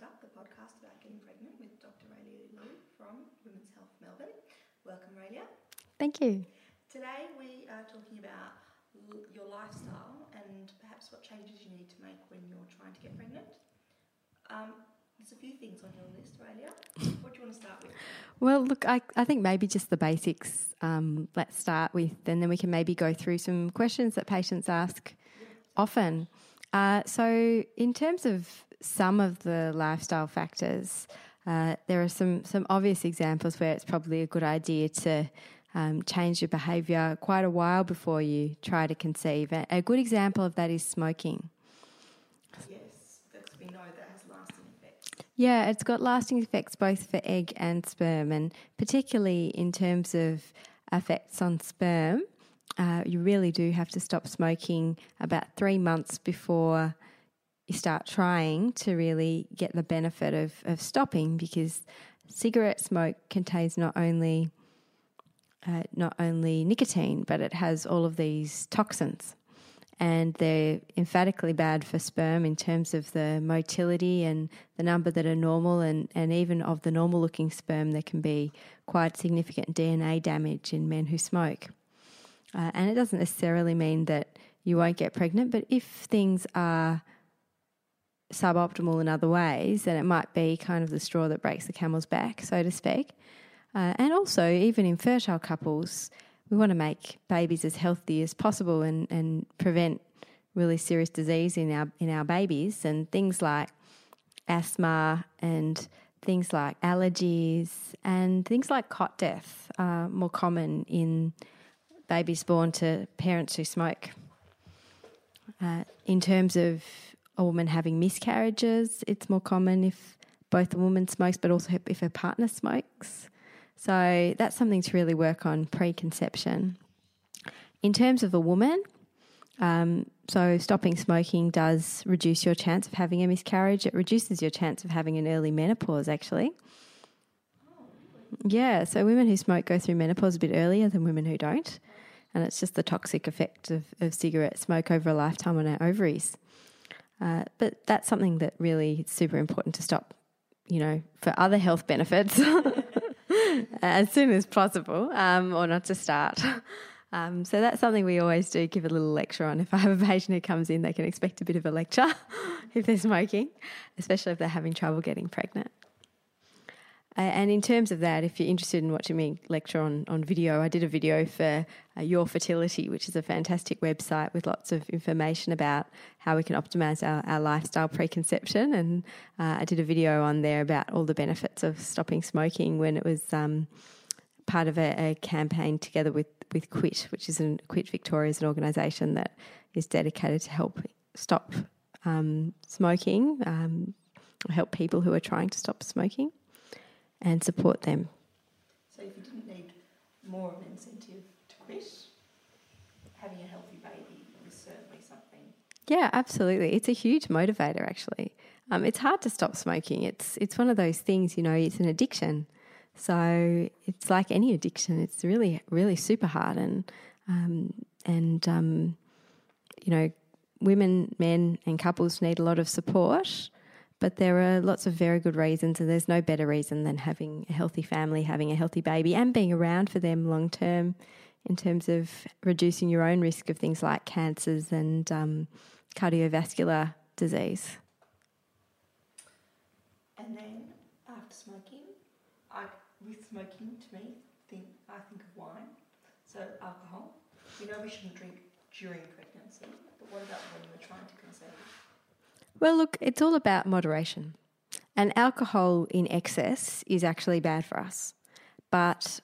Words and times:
Up, 0.00 0.16
the 0.20 0.32
podcast 0.32 0.80
about 0.80 0.96
getting 1.04 1.20
pregnant 1.20 1.52
with 1.60 1.76
Dr. 1.78 2.08
Raelia 2.08 2.48
Lew 2.56 2.72
from 2.96 3.28
Women's 3.44 3.70
Health 3.76 3.92
Melbourne. 4.00 4.32
Welcome, 4.88 5.12
Raelia. 5.14 5.44
Thank 5.98 6.20
you. 6.20 6.46
Today 6.90 7.28
we 7.38 7.68
are 7.68 7.84
talking 7.84 8.18
about 8.18 8.56
your 9.36 9.44
lifestyle 9.46 10.26
and 10.32 10.72
perhaps 10.80 11.12
what 11.12 11.22
changes 11.22 11.62
you 11.62 11.70
need 11.76 11.90
to 11.90 12.00
make 12.02 12.18
when 12.30 12.40
you're 12.48 12.66
trying 12.72 12.96
to 12.96 13.00
get 13.04 13.14
pregnant. 13.14 13.46
Um, 14.50 14.72
there's 15.20 15.32
a 15.32 15.36
few 15.36 15.54
things 15.54 15.84
on 15.84 15.90
your 15.94 16.08
list, 16.16 16.40
Raelia. 16.40 16.72
What 17.22 17.34
do 17.34 17.38
you 17.38 17.44
want 17.44 17.54
to 17.54 17.60
start 17.60 17.82
with? 17.82 17.92
Well, 18.40 18.64
look, 18.64 18.88
I, 18.88 19.02
I 19.14 19.24
think 19.24 19.42
maybe 19.42 19.66
just 19.68 19.90
the 19.90 19.96
basics 19.96 20.74
um, 20.80 21.28
let's 21.36 21.58
start 21.58 21.94
with, 21.94 22.16
and 22.26 22.42
then 22.42 22.48
we 22.48 22.56
can 22.56 22.70
maybe 22.70 22.94
go 22.94 23.12
through 23.12 23.38
some 23.38 23.70
questions 23.70 24.14
that 24.16 24.26
patients 24.26 24.68
ask 24.68 25.14
often. 25.76 26.28
Uh, 26.72 27.02
so, 27.06 27.62
in 27.76 27.92
terms 27.92 28.24
of 28.26 28.64
some 28.82 29.20
of 29.20 29.42
the 29.42 29.72
lifestyle 29.74 30.26
factors, 30.26 31.06
uh, 31.46 31.76
there 31.86 32.02
are 32.02 32.08
some, 32.08 32.44
some 32.44 32.66
obvious 32.70 33.04
examples 33.04 33.58
where 33.58 33.72
it's 33.72 33.84
probably 33.84 34.22
a 34.22 34.26
good 34.26 34.42
idea 34.42 34.88
to 34.88 35.28
um, 35.74 36.02
change 36.02 36.42
your 36.42 36.48
behaviour 36.48 37.16
quite 37.20 37.44
a 37.44 37.50
while 37.50 37.84
before 37.84 38.22
you 38.22 38.56
try 38.62 38.86
to 38.86 38.94
conceive. 38.94 39.52
A, 39.52 39.82
good 39.82 39.98
example 39.98 40.44
of 40.44 40.54
that 40.54 40.70
is 40.70 40.84
smoking. 40.84 41.48
Yes, 42.68 42.80
that's, 43.32 43.58
we 43.58 43.66
know 43.66 43.80
that 43.96 44.08
has 44.12 44.30
lasting 44.30 44.64
effects. 44.78 45.24
Yeah, 45.36 45.70
it's 45.70 45.82
got 45.82 46.00
lasting 46.00 46.42
effects 46.42 46.76
both 46.76 47.10
for 47.10 47.20
egg 47.24 47.52
and 47.56 47.84
sperm, 47.86 48.30
and 48.32 48.52
particularly 48.76 49.46
in 49.48 49.72
terms 49.72 50.14
of 50.14 50.42
effects 50.92 51.40
on 51.40 51.58
sperm. 51.60 52.22
Uh, 52.78 53.02
you 53.04 53.18
really 53.18 53.50
do 53.50 53.70
have 53.70 53.88
to 53.90 54.00
stop 54.00 54.26
smoking 54.26 54.96
about 55.20 55.44
three 55.56 55.78
months 55.78 56.18
before 56.18 56.94
start 57.72 58.06
trying 58.06 58.72
to 58.72 58.94
really 58.94 59.46
get 59.54 59.74
the 59.74 59.82
benefit 59.82 60.34
of, 60.34 60.52
of 60.64 60.80
stopping 60.80 61.36
because 61.36 61.82
cigarette 62.28 62.80
smoke 62.80 63.16
contains 63.30 63.76
not 63.76 63.96
only 63.96 64.50
uh, 65.66 65.82
not 65.94 66.14
only 66.18 66.64
nicotine 66.64 67.22
but 67.22 67.40
it 67.40 67.52
has 67.52 67.86
all 67.86 68.04
of 68.04 68.16
these 68.16 68.66
toxins 68.66 69.36
and 70.00 70.34
they're 70.34 70.80
emphatically 70.96 71.52
bad 71.52 71.84
for 71.84 71.96
sperm 71.96 72.44
in 72.44 72.56
terms 72.56 72.92
of 72.92 73.12
the 73.12 73.40
motility 73.40 74.24
and 74.24 74.48
the 74.76 74.82
number 74.82 75.12
that 75.12 75.26
are 75.26 75.36
normal 75.36 75.80
and, 75.80 76.08
and 76.14 76.32
even 76.32 76.60
of 76.60 76.82
the 76.82 76.90
normal 76.90 77.20
looking 77.20 77.52
sperm 77.52 77.92
there 77.92 78.02
can 78.02 78.20
be 78.20 78.50
quite 78.86 79.16
significant 79.16 79.72
DNA 79.74 80.20
damage 80.20 80.72
in 80.72 80.88
men 80.88 81.06
who 81.06 81.16
smoke. 81.16 81.68
Uh, 82.52 82.72
and 82.74 82.90
it 82.90 82.94
doesn't 82.94 83.20
necessarily 83.20 83.74
mean 83.74 84.06
that 84.06 84.38
you 84.64 84.76
won't 84.76 84.96
get 84.96 85.12
pregnant, 85.12 85.52
but 85.52 85.64
if 85.68 85.84
things 85.84 86.48
are 86.54 87.02
suboptimal 88.32 89.00
in 89.00 89.08
other 89.08 89.28
ways, 89.28 89.84
then 89.84 89.96
it 89.96 90.02
might 90.02 90.32
be 90.34 90.56
kind 90.56 90.82
of 90.82 90.90
the 90.90 91.00
straw 91.00 91.28
that 91.28 91.42
breaks 91.42 91.66
the 91.66 91.72
camel's 91.72 92.06
back, 92.06 92.42
so 92.42 92.62
to 92.62 92.70
speak. 92.70 93.10
Uh, 93.74 93.94
and 93.96 94.12
also, 94.12 94.50
even 94.50 94.84
in 94.84 94.96
fertile 94.96 95.38
couples, 95.38 96.10
we 96.50 96.56
want 96.56 96.70
to 96.70 96.76
make 96.76 97.18
babies 97.28 97.64
as 97.64 97.76
healthy 97.76 98.22
as 98.22 98.34
possible 98.34 98.82
and, 98.82 99.10
and 99.10 99.46
prevent 99.58 100.00
really 100.54 100.76
serious 100.76 101.08
disease 101.08 101.56
in 101.56 101.72
our 101.72 101.90
in 101.98 102.10
our 102.10 102.24
babies 102.24 102.84
and 102.84 103.10
things 103.10 103.40
like 103.40 103.70
asthma 104.48 105.24
and 105.38 105.88
things 106.20 106.52
like 106.52 106.78
allergies 106.82 107.70
and 108.04 108.44
things 108.44 108.70
like 108.70 108.88
cot 108.90 109.16
death 109.16 109.70
are 109.78 110.08
more 110.10 110.28
common 110.28 110.84
in 110.84 111.32
babies 112.08 112.42
born 112.42 112.70
to 112.70 113.06
parents 113.16 113.56
who 113.56 113.64
smoke. 113.64 114.10
Uh, 115.60 115.84
in 116.06 116.20
terms 116.20 116.56
of 116.56 116.82
a 117.36 117.44
woman 117.44 117.66
having 117.66 117.98
miscarriages, 117.98 119.02
it's 119.06 119.28
more 119.30 119.40
common 119.40 119.84
if 119.84 120.16
both 120.50 120.70
the 120.70 120.78
woman 120.78 121.08
smokes, 121.08 121.36
but 121.36 121.50
also 121.50 121.78
if 121.86 122.00
her 122.00 122.10
partner 122.10 122.48
smokes. 122.48 123.28
So 123.76 124.34
that's 124.38 124.54
something 124.54 124.82
to 124.82 124.92
really 124.92 125.14
work 125.14 125.46
on 125.46 125.64
preconception. 125.64 126.76
In 127.82 127.92
terms 127.92 128.22
of 128.22 128.32
a 128.32 128.38
woman, 128.38 128.82
um, 129.58 130.06
so 130.28 130.58
stopping 130.58 130.96
smoking 130.96 131.50
does 131.50 132.02
reduce 132.06 132.44
your 132.44 132.54
chance 132.54 132.86
of 132.86 132.94
having 132.94 133.22
a 133.22 133.26
miscarriage. 133.26 133.86
It 133.86 133.94
reduces 133.94 134.40
your 134.40 134.50
chance 134.50 134.84
of 134.84 134.90
having 134.90 135.18
an 135.18 135.26
early 135.26 135.50
menopause, 135.50 136.08
actually. 136.08 136.52
Yeah, 138.44 138.84
so 138.84 139.04
women 139.04 139.26
who 139.26 139.36
smoke 139.36 139.66
go 139.66 139.78
through 139.78 139.96
menopause 139.96 140.36
a 140.36 140.38
bit 140.38 140.52
earlier 140.54 140.88
than 140.88 141.04
women 141.04 141.24
who 141.24 141.36
don't. 141.36 141.78
And 142.34 142.44
it's 142.44 142.60
just 142.60 142.74
the 142.74 142.82
toxic 142.82 143.26
effect 143.26 143.70
of, 143.70 143.84
of 144.00 144.14
cigarette 144.14 144.58
smoke 144.58 144.90
over 144.90 145.10
a 145.10 145.14
lifetime 145.14 145.58
on 145.58 145.66
our 145.66 145.82
ovaries. 145.82 146.36
Uh, 147.22 147.44
but 147.58 147.86
that's 147.86 148.08
something 148.08 148.38
that 148.38 148.54
really 148.58 149.04
is 149.06 149.12
super 149.12 149.38
important 149.38 149.76
to 149.76 149.82
stop, 149.82 150.12
you 150.66 150.80
know, 150.80 151.02
for 151.20 151.32
other 151.36 151.56
health 151.56 151.86
benefits 151.86 152.40
as 153.82 154.10
soon 154.10 154.32
as 154.32 154.44
possible 154.44 155.08
um, 155.12 155.54
or 155.54 155.66
not 155.66 155.84
to 155.84 155.94
start. 155.94 156.42
Um, 157.14 157.44
so 157.44 157.60
that's 157.60 157.78
something 157.78 158.06
we 158.06 158.20
always 158.20 158.48
do 158.48 158.66
give 158.66 158.86
a 158.86 158.88
little 158.88 159.12
lecture 159.12 159.44
on. 159.44 159.60
If 159.60 159.74
I 159.74 159.76
have 159.76 160.02
a 160.02 160.06
patient 160.06 160.34
who 160.34 160.40
comes 160.40 160.70
in, 160.70 160.80
they 160.80 160.94
can 160.94 161.04
expect 161.04 161.42
a 161.42 161.44
bit 161.44 161.56
of 161.56 161.66
a 161.66 161.70
lecture 161.70 162.06
if 162.74 162.86
they're 162.86 162.96
smoking, 162.96 163.50
especially 163.98 164.32
if 164.32 164.38
they're 164.38 164.48
having 164.48 164.72
trouble 164.72 165.02
getting 165.02 165.28
pregnant. 165.28 165.70
Uh, 167.16 167.20
and 167.20 167.50
in 167.50 167.60
terms 167.60 167.92
of 167.92 168.00
that, 168.00 168.24
if 168.24 168.40
you're 168.40 168.48
interested 168.48 168.82
in 168.82 168.90
watching 168.90 169.16
me 169.16 169.38
lecture 169.48 169.80
on, 169.80 170.04
on 170.08 170.24
video, 170.24 170.62
I 170.62 170.68
did 170.68 170.82
a 170.82 170.88
video 170.88 171.26
for 171.26 171.66
uh, 171.96 172.00
Your 172.00 172.26
Fertility, 172.26 172.88
which 172.88 173.06
is 173.08 173.16
a 173.16 173.22
fantastic 173.22 173.80
website 173.80 174.32
with 174.32 174.46
lots 174.46 174.72
of 174.72 174.88
information 174.88 175.52
about 175.52 175.86
how 176.18 176.36
we 176.36 176.42
can 176.42 176.56
optimize 176.56 177.06
our, 177.06 177.22
our 177.26 177.38
lifestyle 177.38 177.88
preconception. 177.88 178.72
And 178.72 179.02
uh, 179.38 179.58
I 179.60 179.64
did 179.66 179.78
a 179.78 179.84
video 179.84 180.22
on 180.22 180.40
there 180.40 180.62
about 180.62 180.90
all 180.90 181.04
the 181.04 181.14
benefits 181.14 181.62
of 181.62 181.78
stopping 181.78 182.22
smoking 182.22 182.78
when 182.78 182.96
it 182.96 183.04
was 183.04 183.30
um, 183.32 183.66
part 184.46 184.66
of 184.66 184.78
a, 184.78 185.10
a, 185.10 185.14
campaign 185.16 185.78
together 185.78 186.12
with, 186.12 186.28
with 186.54 186.70
Quit, 186.70 187.08
which 187.10 187.28
is 187.28 187.40
an 187.40 187.60
Quit 187.68 187.90
Victoria 187.90 188.30
is 188.30 188.40
an 188.40 188.48
organisation 188.48 189.14
that 189.14 189.36
is 189.74 189.86
dedicated 189.86 190.40
to 190.42 190.50
help 190.50 190.80
stop 191.14 191.52
um, 192.06 192.54
smoking, 192.66 193.38
um, 193.44 193.92
help 194.48 194.72
people 194.72 195.02
who 195.02 195.12
are 195.12 195.20
trying 195.20 195.50
to 195.50 195.58
stop 195.58 195.82
smoking 195.82 196.30
and 197.22 197.42
support 197.42 197.82
them. 197.82 198.08
So 198.94 199.02
if 199.02 199.16
you 199.16 199.22
didn't 199.22 199.46
need 199.48 199.72
more 200.26 200.50
of 200.50 200.58
an 200.66 200.72
incentive 200.72 201.22
to 201.48 201.56
quit, 201.56 201.84
having 203.14 203.38
a 203.40 203.46
healthy 203.46 203.78
baby 203.82 204.26
is 204.46 204.54
certainly 204.54 204.98
something. 205.08 205.40
Yeah, 205.88 206.10
absolutely. 206.12 206.74
It's 206.74 206.88
a 206.88 206.92
huge 206.92 207.28
motivator, 207.28 207.82
actually. 207.82 208.32
Um, 208.70 208.84
it's 208.84 208.98
hard 208.98 209.20
to 209.22 209.30
stop 209.30 209.56
smoking. 209.56 210.02
It's 210.02 210.36
it's 210.38 210.56
one 210.58 210.70
of 210.70 210.76
those 210.76 210.98
things, 210.98 211.36
you 211.36 211.42
know. 211.42 211.52
It's 211.52 211.78
an 211.78 211.86
addiction, 211.86 212.46
so 212.94 213.68
it's 213.86 214.08
like 214.08 214.30
any 214.30 214.54
addiction. 214.54 215.00
It's 215.00 215.24
really 215.24 215.62
really 215.70 215.96
super 215.96 216.26
hard, 216.26 216.56
and 216.56 216.90
um, 217.28 217.74
and 218.06 218.48
um, 218.48 218.96
you 219.84 219.90
know, 219.90 220.10
women, 220.60 221.14
men, 221.18 221.58
and 221.66 221.78
couples 221.78 222.22
need 222.22 222.38
a 222.38 222.42
lot 222.42 222.58
of 222.58 222.68
support. 222.68 223.50
But 224.02 224.16
there 224.16 224.40
are 224.40 224.60
lots 224.60 224.88
of 224.88 224.94
very 224.94 225.20
good 225.20 225.36
reasons, 225.36 225.78
and 225.78 225.88
there's 225.88 226.08
no 226.08 226.20
better 226.20 226.44
reason 226.44 226.82
than 226.82 226.96
having 226.96 227.46
a 227.48 227.52
healthy 227.52 227.82
family, 227.82 228.24
having 228.24 228.50
a 228.50 228.56
healthy 228.56 228.80
baby, 228.80 229.14
and 229.14 229.32
being 229.32 229.52
around 229.52 229.90
for 229.90 230.00
them 230.00 230.28
long 230.28 230.50
term 230.50 230.96
in 231.44 231.54
terms 231.54 231.88
of 231.88 232.10
reducing 232.42 232.88
your 232.88 233.04
own 233.04 233.20
risk 233.20 233.48
of 233.48 233.58
things 233.58 233.80
like 233.80 234.04
cancers 234.04 234.72
and 234.72 235.12
um, 235.12 235.46
cardiovascular 235.94 236.94
disease. 237.14 237.76
And 240.18 240.36
then 240.36 240.64
after 241.08 241.36
smoking, 241.36 241.86
I, 242.50 242.64
with 243.06 243.28
smoking, 243.30 243.76
to 243.88 243.94
me, 243.94 244.14
think 244.50 244.64
I 244.88 244.98
think 245.10 245.22
of 245.22 245.36
wine, 245.36 245.70
so 246.26 246.40
alcohol. 246.60 247.20
You 247.60 247.66
know 247.68 247.78
we 247.80 247.88
shouldn't 247.88 248.16
drink 248.16 248.34
during 248.76 248.98
pregnancy, 249.14 249.66
but 250.00 250.10
what 250.10 250.22
about 250.24 250.40
when 250.50 250.64
you're 250.66 250.88
trying 250.88 251.06
to 251.06 251.14
conceive? 251.24 251.71
Well, 252.60 252.76
look, 252.76 252.96
it's 253.00 253.22
all 253.22 253.34
about 253.34 253.66
moderation. 253.66 254.34
And 254.96 255.16
alcohol 255.16 255.86
in 255.90 256.10
excess 256.10 256.84
is 256.86 257.02
actually 257.02 257.40
bad 257.40 257.64
for 257.64 257.80
us. 257.80 258.14
But 258.70 259.20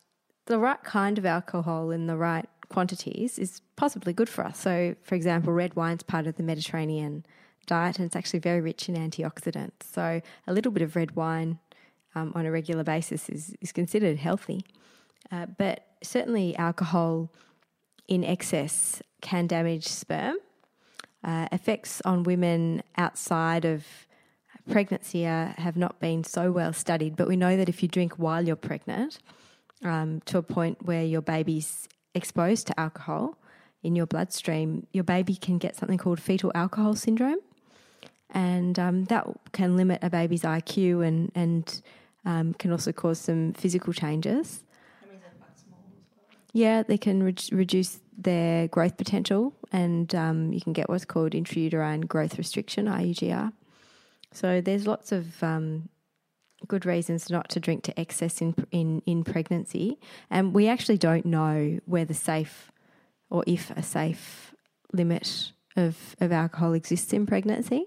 the 0.47 0.59
right 0.59 0.83
kind 0.83 1.19
of 1.19 1.27
alcohol 1.27 1.91
in 1.91 2.07
the 2.07 2.17
right 2.17 2.47
quantities 2.69 3.39
is 3.39 3.61
possibly 3.77 4.13
good 4.13 4.29
for 4.29 4.45
us. 4.45 4.59
So, 4.59 4.95
for 5.03 5.15
example, 5.15 5.53
red 5.53 5.77
wine's 5.77 6.03
part 6.03 6.27
of 6.27 6.37
the 6.37 6.43
Mediterranean 6.43 7.25
diet 7.67 7.99
and 7.99 8.07
it's 8.07 8.17
actually 8.17 8.41
very 8.41 8.61
rich 8.61 8.89
in 8.89 8.95
antioxidants. 8.95 9.85
So, 9.93 10.21
a 10.47 10.53
little 10.53 10.73
bit 10.73 10.83
of 10.83 10.97
red 10.97 11.17
wine 11.17 11.59
um, 12.15 12.33
on 12.35 12.47
a 12.47 12.51
regular 12.51 12.85
basis 12.85 13.29
is, 13.29 13.55
is 13.61 13.73
considered 13.73 14.19
healthy. 14.19 14.65
Uh, 15.31 15.47
but 15.47 15.87
certainly, 16.03 16.57
alcohol 16.57 17.31
in 18.07 18.25
excess 18.25 19.03
can 19.21 19.47
damage 19.47 19.87
sperm 19.87 20.37
uh, 21.29 21.47
effects 21.53 22.01
on 22.05 22.23
women 22.23 22.83
outside 22.97 23.65
of 23.65 23.85
pregnancy 24.71 25.23
have 25.23 25.77
not 25.77 26.01
been 26.01 26.25
so 26.25 26.51
well 26.51 26.73
studied, 26.73 27.17
but 27.17 27.29
we 27.29 27.37
know 27.37 27.55
that 27.57 27.69
if 27.69 27.83
you 27.83 27.89
drink 27.89 28.15
while 28.15 28.43
you're 28.47 28.57
pregnant, 28.71 29.19
um, 29.85 30.21
to 30.25 30.39
a 30.39 30.43
point 30.43 30.77
where 30.85 31.05
your 31.05 31.21
baby's 31.21 31.89
exposed 32.15 32.67
to 32.67 32.81
alcohol 32.81 33.37
in 33.83 33.95
your 33.95 34.07
bloodstream, 34.07 34.87
your 34.93 35.05
baby 35.05 35.35
can 35.37 35.59
get 35.59 35.77
something 35.77 35.99
called 35.99 36.21
fetal 36.21 36.51
alcohol 36.55 36.95
syndrome. 36.97 37.41
and 38.31 38.79
um, 38.79 39.05
that 39.07 39.27
can 39.53 39.77
limit 39.77 39.99
a 40.03 40.11
baby's 40.11 40.43
IQ 40.43 41.07
and 41.07 41.33
and 41.35 41.83
um, 42.25 42.55
can 42.55 42.71
also 42.73 42.93
cause 42.93 43.19
some 43.19 43.53
physical 43.55 43.93
changes. 43.93 44.65
That 45.01 45.11
means 45.11 45.23
they're 45.23 45.33
quite 45.41 45.57
small 45.59 45.81
as 45.97 46.05
well. 46.31 46.38
Yeah, 46.53 46.83
they 46.83 46.99
can 46.99 47.23
re- 47.23 47.35
reduce 47.53 48.01
their 48.17 48.69
growth 48.69 48.97
potential, 48.97 49.55
and 49.71 50.13
um, 50.15 50.53
you 50.53 50.61
can 50.61 50.73
get 50.73 50.89
what's 50.89 51.05
called 51.05 51.33
intrauterine 51.33 52.07
growth 52.07 52.39
restriction 52.39 52.87
(IUGR). 52.87 53.53
So 54.33 54.61
there's 54.61 54.87
lots 54.87 55.13
of 55.13 55.43
um, 55.43 55.89
good 56.67 56.85
reasons 56.85 57.31
not 57.31 57.49
to 57.51 57.61
drink 57.61 57.85
to 57.85 58.01
excess 58.01 58.41
in 58.41 58.55
in 58.71 59.03
in 59.07 59.25
pregnancy, 59.25 59.99
and 60.31 60.55
we 60.55 60.69
actually 60.69 60.99
don't 60.99 61.27
know 61.27 61.79
where 61.87 62.05
the 62.05 62.15
safe 62.15 62.73
or 63.31 63.45
if 63.47 63.71
a 63.73 63.83
safe 63.83 64.55
limit 64.93 65.53
of 65.77 66.17
of 66.21 66.33
alcohol 66.33 66.73
exists 66.73 67.13
in 67.13 67.27
pregnancy. 67.27 67.87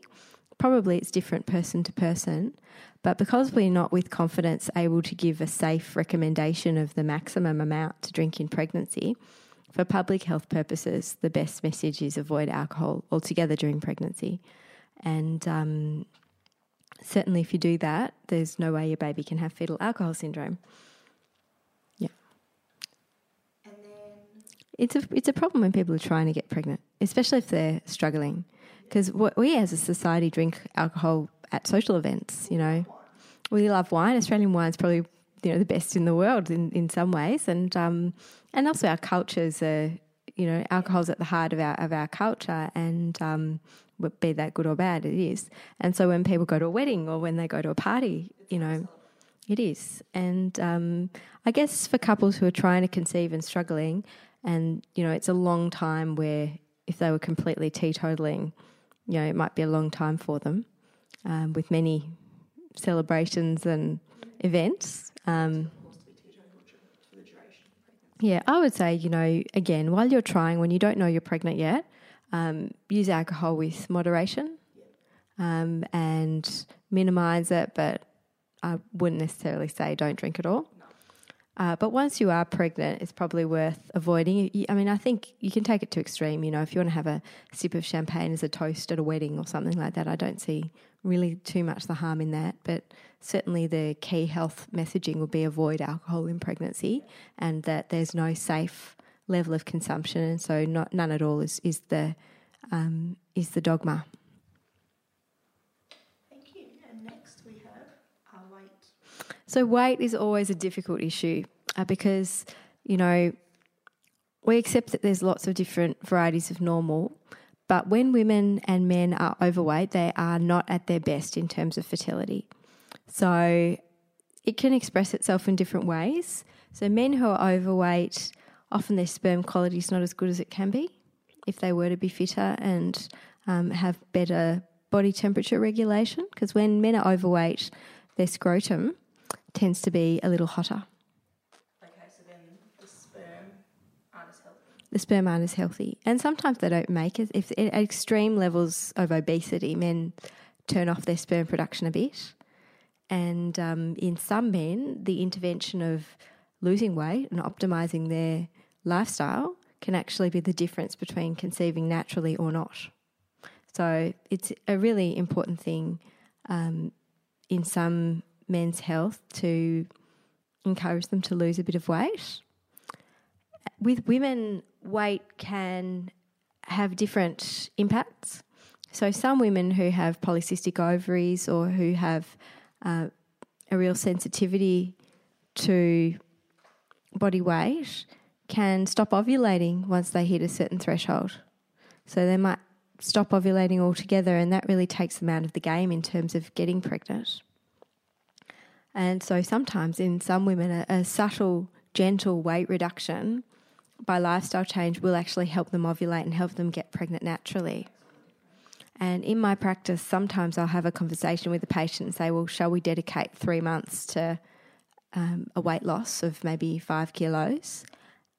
Probably 0.58 0.98
it's 0.98 1.10
different 1.10 1.48
person 1.48 1.84
to 1.84 1.92
person, 1.92 2.54
but 3.04 3.18
because 3.18 3.52
we're 3.52 3.72
not 3.72 3.92
with 3.92 4.10
confidence 4.10 4.70
able 4.76 5.02
to 5.02 5.16
give 5.16 5.42
a 5.42 5.48
safe 5.48 5.96
recommendation 5.96 6.78
of 6.78 6.94
the 6.94 7.04
maximum 7.04 7.60
amount 7.60 8.02
to 8.04 8.12
drink 8.12 8.40
in 8.40 8.48
pregnancy, 8.48 9.16
for 9.72 9.86
public 9.86 10.24
health 10.24 10.50
purposes, 10.50 11.18
the 11.22 11.30
best 11.30 11.64
message 11.64 12.02
is 12.02 12.18
avoid 12.18 12.50
alcohol 12.50 13.04
altogether 13.12 13.56
during 13.56 13.80
pregnancy. 13.80 14.42
And 15.04 15.48
um, 15.48 16.06
certainly, 17.02 17.42
if 17.42 17.54
you 17.54 17.60
do 17.60 17.78
that, 17.80 18.14
there's 18.28 18.60
no 18.60 18.74
way 18.74 18.88
your 18.88 18.98
baby 18.98 19.24
can 19.24 19.38
have 19.38 19.54
fetal 19.54 19.78
alcohol 19.80 20.14
syndrome. 20.14 20.60
Yeah. 21.98 22.10
And 23.66 23.74
then 23.84 24.44
It's 24.78 24.96
a 24.96 25.04
it's 25.12 25.30
a 25.30 25.34
problem 25.34 25.62
when 25.62 25.72
people 25.72 25.96
are 25.96 26.00
trying 26.00 26.28
to 26.28 26.34
get 26.34 26.50
pregnant, 26.50 26.82
especially 27.00 27.40
if 27.40 27.48
they're 27.48 27.82
struggling, 27.86 28.44
because 28.84 29.12
we 29.12 29.58
as 29.58 29.74
a 29.74 29.78
society 29.78 30.30
drink 30.30 30.60
alcohol 30.76 31.30
at 31.52 31.68
social 31.68 31.96
events. 31.96 32.48
You 32.50 32.58
know, 32.58 32.86
we 33.50 33.70
love 33.70 33.92
wine. 33.92 34.18
Australian 34.18 34.54
wine's 34.54 34.78
probably 34.78 35.06
you 35.44 35.52
know 35.52 35.60
the 35.60 35.66
best 35.66 35.96
in 35.96 36.06
the 36.06 36.16
world 36.16 36.50
in, 36.50 36.72
in 36.72 36.90
some 36.90 37.12
ways, 37.12 37.48
and 37.48 37.76
um, 37.76 38.14
and 38.54 38.68
also 38.68 38.88
our 38.88 38.98
cultures 38.98 39.62
are 39.62 39.92
you 40.36 40.46
know 40.46 40.64
alcohol's 40.72 41.10
at 41.10 41.18
the 41.18 41.26
heart 41.26 41.54
of 41.54 41.60
our 41.60 41.76
of 41.76 41.92
our 41.92 42.08
culture, 42.08 42.70
and 42.76 43.22
um, 43.22 43.60
be 44.20 44.34
that 44.34 44.54
good 44.54 44.66
or 44.66 44.76
bad, 44.76 45.06
it 45.06 45.14
is. 45.14 45.50
And 45.80 45.96
so 45.96 46.08
when 46.08 46.24
people 46.24 46.46
go 46.46 46.58
to 46.58 46.66
a 46.66 46.70
wedding 46.70 47.08
or 47.08 47.20
when 47.20 47.38
they 47.38 47.48
go 47.48 47.62
to 47.62 47.70
a 47.70 47.76
party, 47.76 48.32
you 48.50 48.58
know, 48.58 48.88
it 49.48 49.60
is. 49.60 50.02
And 50.14 50.60
um, 50.60 51.10
I 51.46 51.52
guess 51.52 51.86
for 51.86 51.98
couples 51.98 52.38
who 52.38 52.48
are 52.48 52.52
trying 52.52 52.82
to 52.82 52.88
conceive 52.88 53.34
and 53.34 53.44
struggling, 53.44 54.04
and 54.44 54.86
you 54.96 55.04
know, 55.04 55.12
it's 55.12 55.30
a 55.30 55.34
long 55.34 55.70
time 55.70 56.16
where 56.16 56.52
if 56.88 56.98
they 56.98 57.12
were 57.12 57.20
completely 57.20 57.70
teetotaling, 57.70 58.54
you 59.08 59.20
know, 59.20 59.26
it 59.26 59.36
might 59.36 59.56
be 59.56 59.62
a 59.62 59.68
long 59.68 59.92
time 59.92 60.18
for 60.18 60.40
them 60.40 60.66
um, 61.26 61.54
with 61.54 61.72
many 61.72 62.10
celebrations 62.76 63.66
and 63.66 64.00
events. 64.40 65.12
Um, 65.28 65.72
yeah, 68.20 68.42
I 68.48 68.60
would 68.60 68.74
say, 68.74 68.94
you 68.94 69.10
know, 69.10 69.42
again, 69.54 69.92
while 69.92 70.08
you're 70.08 70.22
trying, 70.22 70.60
when 70.60 70.72
you 70.72 70.80
don't 70.80 70.98
know 70.98 71.08
you're 71.08 71.22
pregnant 71.22 71.58
yet, 71.58 71.86
um, 72.32 72.72
use 72.90 73.10
alcohol 73.10 73.58
with 73.58 73.90
moderation 73.90 74.58
um, 75.40 75.84
and 75.92 76.66
minimize 76.92 77.52
it, 77.52 77.72
but 77.74 78.04
I 78.64 78.78
wouldn't 78.94 79.22
necessarily 79.22 79.68
say 79.68 79.96
don't 79.96 80.18
drink 80.18 80.38
at 80.40 80.46
all. 80.46 80.68
Uh, 81.58 81.76
but 81.76 81.90
once 81.90 82.22
you 82.22 82.30
are 82.32 82.46
pregnant, 82.46 83.02
it's 83.02 83.12
probably 83.12 83.44
worth 83.44 83.92
avoiding. 83.94 84.66
I 84.70 84.74
mean, 84.74 84.88
I 84.88 84.98
think 84.98 85.34
you 85.40 85.52
can 85.52 85.64
take 85.64 85.84
it 85.84 85.92
to 85.92 86.00
extreme. 86.00 86.44
You 86.44 86.52
know, 86.52 86.62
if 86.62 86.74
you 86.74 86.80
want 86.80 86.90
to 86.90 86.96
have 86.96 87.08
a 87.08 87.22
sip 87.52 87.74
of 87.74 87.86
champagne 87.86 88.32
as 88.32 88.42
a 88.42 88.50
toast 88.50 88.92
at 88.92 89.00
a 89.00 89.04
wedding 89.04 89.38
or 89.38 89.46
something 89.46 89.78
like 89.78 89.96
that, 89.96 90.08
I 90.08 90.16
don't 90.16 90.40
see 90.40 90.72
really 91.04 91.36
too 91.36 91.64
much 91.64 91.88
the 91.88 91.96
harm 91.96 92.22
in 92.22 92.32
that. 92.32 92.56
But 92.64 92.94
certainly, 93.20 93.68
the 93.68 93.96
key 94.02 94.28
health 94.28 94.68
messaging 94.74 95.18
would 95.18 95.32
be 95.32 95.44
avoid 95.44 95.82
alcohol 95.82 96.28
in 96.28 96.40
pregnancy, 96.40 97.06
and 97.38 97.64
that 97.64 97.90
there's 97.90 98.14
no 98.14 98.34
safe 98.34 98.96
level 99.28 99.54
of 99.54 99.66
consumption, 99.66 100.22
and 100.22 100.42
so 100.42 100.66
not 100.66 100.94
none 100.94 101.12
at 101.12 101.22
all 101.22 101.42
is 101.42 101.60
is 101.64 101.82
the 101.90 102.16
um, 102.72 103.18
is 103.36 103.50
the 103.50 103.62
dogma. 103.62 104.06
Thank 106.30 106.56
you. 106.56 106.66
And 106.90 107.04
next 107.04 107.42
we 107.46 107.62
have 107.64 107.88
our 108.34 108.56
weight. 108.58 109.36
So 109.48 109.66
weight 109.66 110.00
is 110.00 110.14
always 110.14 110.50
a 110.50 110.56
difficult 110.56 111.02
issue 111.02 111.44
uh, 111.76 111.86
because 111.86 112.46
you 112.84 112.98
know 112.98 113.34
we 114.44 114.58
accept 114.58 114.92
that 114.92 115.02
there's 115.02 115.22
lots 115.22 115.48
of 115.48 115.54
different 115.54 116.06
varieties 116.06 116.50
of 116.50 116.62
normal, 116.62 117.16
but 117.72 117.88
when 117.88 118.12
women 118.12 118.60
and 118.66 118.90
men 118.90 119.14
are 119.14 119.38
overweight, 119.42 119.92
they 119.92 120.12
are 120.18 120.38
not 120.38 120.66
at 120.68 120.88
their 120.88 121.00
best 121.00 121.38
in 121.38 121.48
terms 121.48 121.78
of 121.78 121.86
fertility. 121.86 122.46
So 123.08 123.78
it 124.44 124.58
can 124.58 124.74
express 124.74 125.14
itself 125.14 125.48
in 125.48 125.56
different 125.56 125.86
ways. 125.86 126.44
So 126.74 126.90
men 126.90 127.14
who 127.14 127.28
are 127.30 127.52
overweight, 127.54 128.34
often 128.74 128.98
their 128.98 129.08
sperm 129.08 129.42
quality 129.42 129.78
is 129.78 129.90
not 129.90 130.02
as 130.02 130.12
good 130.12 130.28
as 130.28 130.42
it 130.42 130.50
can 130.50 130.70
be 130.70 130.90
if 131.48 131.62
they 131.62 131.72
were 131.72 131.88
to 131.88 131.96
be 131.96 132.10
fitter 132.10 132.58
and 132.60 133.08
um, 133.48 133.72
have 133.72 133.98
better 134.12 134.64
body 134.90 135.14
temperature 135.14 135.58
regulation. 135.58 136.28
Because 136.34 136.54
when 136.54 136.82
men 136.82 136.96
are 136.96 137.14
overweight, 137.14 137.72
their 138.18 138.28
scrotum 138.28 138.98
tends 139.54 139.82
to 139.84 139.92
be 139.92 140.20
a 140.24 140.28
little 140.28 140.48
hotter. 140.48 140.84
Okay, 141.82 142.10
so 142.10 142.22
then 142.28 142.42
the 142.82 142.86
sperm 142.86 143.46
aren't 144.14 144.28
as 144.30 144.42
healthy. 144.44 144.81
The 144.92 145.00
sperm 145.00 145.28
aren't 145.28 145.44
as 145.44 145.54
healthy, 145.54 145.98
and 146.06 146.20
sometimes 146.20 146.58
they 146.58 146.70
don't 146.70 146.90
make 146.90 147.20
it. 147.20 147.32
If 147.34 147.52
at 147.58 147.74
extreme 147.74 148.36
levels 148.36 148.94
of 148.96 149.12
obesity, 149.12 149.74
men 149.74 150.14
turn 150.68 150.90
off 150.90 151.06
their 151.06 151.18
sperm 151.18 151.48
production 151.48 151.88
a 151.88 151.92
bit, 151.92 152.34
and 153.10 153.58
um, 153.58 153.96
in 153.98 154.18
some 154.18 154.52
men, 154.52 155.00
the 155.04 155.22
intervention 155.22 155.82
of 155.82 156.18
losing 156.62 156.96
weight 156.96 157.32
and 157.32 157.40
optimizing 157.40 158.10
their 158.10 158.50
lifestyle 158.84 159.56
can 159.80 159.96
actually 159.96 160.30
be 160.30 160.40
the 160.40 160.54
difference 160.54 160.96
between 160.96 161.36
conceiving 161.36 161.88
naturally 161.90 162.36
or 162.36 162.52
not. 162.52 162.90
So 163.74 164.14
it's 164.30 164.52
a 164.68 164.78
really 164.78 165.18
important 165.18 165.60
thing 165.60 166.00
um, 166.50 166.92
in 167.50 167.64
some 167.64 168.24
men's 168.48 168.82
health 168.82 169.22
to 169.34 169.86
encourage 170.66 171.08
them 171.08 171.22
to 171.22 171.36
lose 171.36 171.58
a 171.58 171.64
bit 171.64 171.76
of 171.76 171.88
weight. 171.88 172.42
With 173.80 174.06
women, 174.06 174.64
weight 174.84 175.22
can 175.38 176.12
have 176.66 176.96
different 176.96 177.70
impacts. 177.78 178.44
So, 178.92 179.12
some 179.12 179.40
women 179.40 179.72
who 179.72 179.90
have 179.90 180.22
polycystic 180.22 180.80
ovaries 180.80 181.48
or 181.48 181.70
who 181.70 181.94
have 181.94 182.38
uh, 182.84 183.08
a 183.70 183.78
real 183.78 183.96
sensitivity 183.96 184.94
to 185.56 186.16
body 187.14 187.42
weight 187.42 188.06
can 188.48 188.86
stop 188.86 189.12
ovulating 189.12 189.88
once 189.88 190.10
they 190.10 190.26
hit 190.26 190.42
a 190.42 190.50
certain 190.50 190.80
threshold. 190.80 191.40
So, 192.06 192.26
they 192.26 192.38
might 192.38 192.60
stop 193.00 193.30
ovulating 193.30 193.80
altogether, 193.80 194.36
and 194.38 194.52
that 194.52 194.68
really 194.68 194.88
takes 194.88 195.20
them 195.20 195.30
out 195.30 195.46
of 195.46 195.54
the 195.54 195.60
game 195.60 195.92
in 195.92 196.02
terms 196.02 196.36
of 196.36 196.54
getting 196.54 196.82
pregnant. 196.82 197.42
And 198.94 199.24
so 199.24 199.42
sometimes 199.42 200.00
in 200.00 200.20
some 200.20 200.46
women, 200.46 200.70
a, 200.72 200.86
a 200.90 201.04
subtle, 201.04 201.70
gentle 201.94 202.42
weight 202.42 202.70
reduction 202.70 203.44
by 204.06 204.18
lifestyle 204.18 204.66
change 204.66 205.00
will 205.00 205.16
actually 205.16 205.48
help 205.48 205.72
them 205.72 205.84
ovulate 205.84 206.24
and 206.24 206.34
help 206.34 206.56
them 206.56 206.70
get 206.70 206.92
pregnant 206.92 207.24
naturally. 207.24 207.88
And 209.00 209.24
in 209.24 209.40
my 209.40 209.56
practice, 209.56 210.02
sometimes 210.02 210.58
I'll 210.58 210.68
have 210.68 210.86
a 210.86 210.92
conversation 210.92 211.52
with 211.52 211.64
a 211.64 211.68
patient 211.68 212.08
and 212.08 212.16
say, 212.16 212.30
Well, 212.30 212.46
shall 212.46 212.70
we 212.70 212.80
dedicate 212.80 213.34
three 213.34 213.62
months 213.62 214.06
to 214.08 214.40
um, 215.14 215.48
a 215.56 215.62
weight 215.62 215.84
loss 215.84 216.22
of 216.22 216.44
maybe 216.44 216.78
five 216.78 217.12
kilos? 217.14 217.84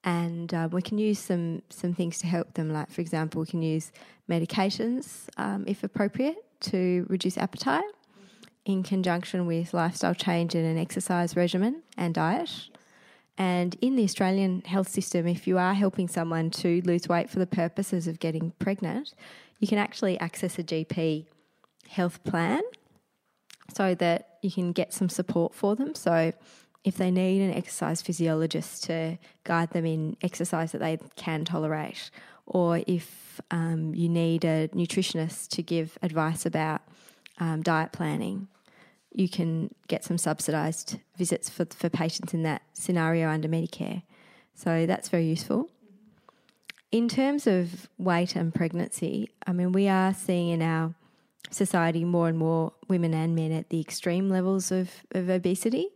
And 0.05 0.53
uh, 0.53 0.69
we 0.71 0.81
can 0.81 0.97
use 0.97 1.19
some, 1.19 1.61
some 1.69 1.93
things 1.93 2.19
to 2.19 2.27
help 2.27 2.53
them. 2.53 2.71
Like, 2.71 2.91
for 2.91 3.01
example, 3.01 3.41
we 3.41 3.47
can 3.47 3.61
use 3.61 3.91
medications 4.29 5.27
um, 5.37 5.63
if 5.67 5.83
appropriate 5.83 6.43
to 6.61 7.05
reduce 7.09 7.37
appetite 7.37 7.83
in 8.65 8.83
conjunction 8.83 9.45
with 9.45 9.73
lifestyle 9.73 10.13
change 10.13 10.55
and 10.55 10.65
an 10.65 10.77
exercise 10.77 11.35
regimen 11.35 11.83
and 11.97 12.13
diet. 12.13 12.69
And 13.37 13.75
in 13.81 13.95
the 13.95 14.03
Australian 14.03 14.61
health 14.61 14.89
system, 14.89 15.27
if 15.27 15.47
you 15.47 15.57
are 15.57 15.73
helping 15.73 16.07
someone 16.07 16.51
to 16.51 16.81
lose 16.85 17.07
weight 17.07 17.29
for 17.29 17.39
the 17.39 17.47
purposes 17.47 18.07
of 18.07 18.19
getting 18.19 18.51
pregnant, 18.59 19.13
you 19.59 19.67
can 19.67 19.77
actually 19.77 20.19
access 20.19 20.59
a 20.59 20.63
GP 20.63 21.25
health 21.87 22.23
plan 22.23 22.61
so 23.73 23.95
that 23.95 24.37
you 24.41 24.51
can 24.51 24.71
get 24.71 24.93
some 24.93 25.09
support 25.09 25.53
for 25.53 25.75
them. 25.75 25.95
So, 25.95 26.33
if 26.83 26.97
they 26.97 27.11
need 27.11 27.41
an 27.41 27.53
exercise 27.53 28.01
physiologist 28.01 28.83
to 28.83 29.17
guide 29.45 29.69
them 29.69 29.85
in 29.85 30.17
exercise 30.21 30.73
that 30.73 30.79
they 30.79 30.97
can 31.15 31.45
tolerate, 31.45 32.11
or 32.45 32.81
if 32.85 33.39
um, 33.51 33.95
you 33.95 34.09
need 34.09 34.43
a 34.43 34.67
nutritionist 34.69 35.47
to 35.49 35.63
give 35.63 35.97
advice 36.01 36.45
about 36.45 36.81
um, 37.39 37.61
diet 37.61 37.93
planning, 37.93 38.49
you 39.13 39.29
can 39.29 39.73
get 39.87 40.03
some 40.03 40.17
subsidised 40.17 40.97
visits 41.17 41.49
for, 41.49 41.65
for 41.65 41.89
patients 41.89 42.33
in 42.33 42.43
that 42.43 42.63
scenario 42.73 43.29
under 43.29 43.47
Medicare. 43.47 44.03
So 44.55 44.85
that's 44.85 45.09
very 45.09 45.25
useful. 45.25 45.69
In 46.91 47.07
terms 47.09 47.47
of 47.47 47.89
weight 47.97 48.35
and 48.35 48.53
pregnancy, 48.53 49.29
I 49.47 49.53
mean, 49.53 49.71
we 49.71 49.87
are 49.87 50.13
seeing 50.13 50.49
in 50.49 50.61
our 50.61 50.93
society 51.49 52.03
more 52.03 52.27
and 52.27 52.37
more 52.37 52.73
women 52.87 53.13
and 53.13 53.35
men 53.35 53.51
at 53.51 53.69
the 53.69 53.79
extreme 53.79 54.29
levels 54.29 54.71
of, 54.71 54.89
of 55.11 55.29
obesity. 55.29 55.89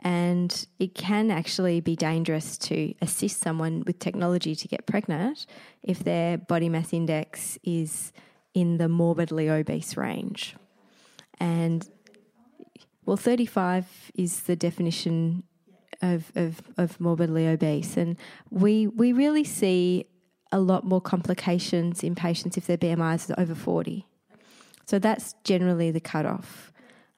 And 0.00 0.66
it 0.78 0.94
can 0.94 1.30
actually 1.30 1.80
be 1.80 1.96
dangerous 1.96 2.58
to 2.58 2.94
assist 3.00 3.40
someone 3.40 3.84
with 3.86 3.98
technology 4.00 4.54
to 4.54 4.68
get 4.68 4.86
pregnant 4.86 5.46
if 5.82 6.00
their 6.00 6.36
body 6.36 6.68
mass 6.68 6.92
index 6.92 7.58
is 7.62 8.12
in 8.54 8.78
the 8.78 8.88
morbidly 8.88 9.48
obese 9.48 9.96
range. 9.96 10.56
And 11.40 11.88
well, 13.06 13.16
35 13.16 14.12
is 14.14 14.42
the 14.42 14.56
definition 14.56 15.42
of, 16.02 16.32
of, 16.34 16.62
of 16.76 17.00
morbidly 17.00 17.46
obese. 17.46 17.96
And 17.96 18.16
we, 18.50 18.86
we 18.86 19.12
really 19.12 19.44
see 19.44 20.06
a 20.52 20.58
lot 20.58 20.84
more 20.84 21.00
complications 21.00 22.02
in 22.02 22.14
patients 22.14 22.56
if 22.56 22.66
their 22.66 22.76
BMI 22.76 23.16
is 23.16 23.32
over 23.36 23.54
40. 23.54 24.06
So 24.86 24.98
that's 24.98 25.34
generally 25.44 25.90
the 25.90 26.00
cutoff 26.00 26.72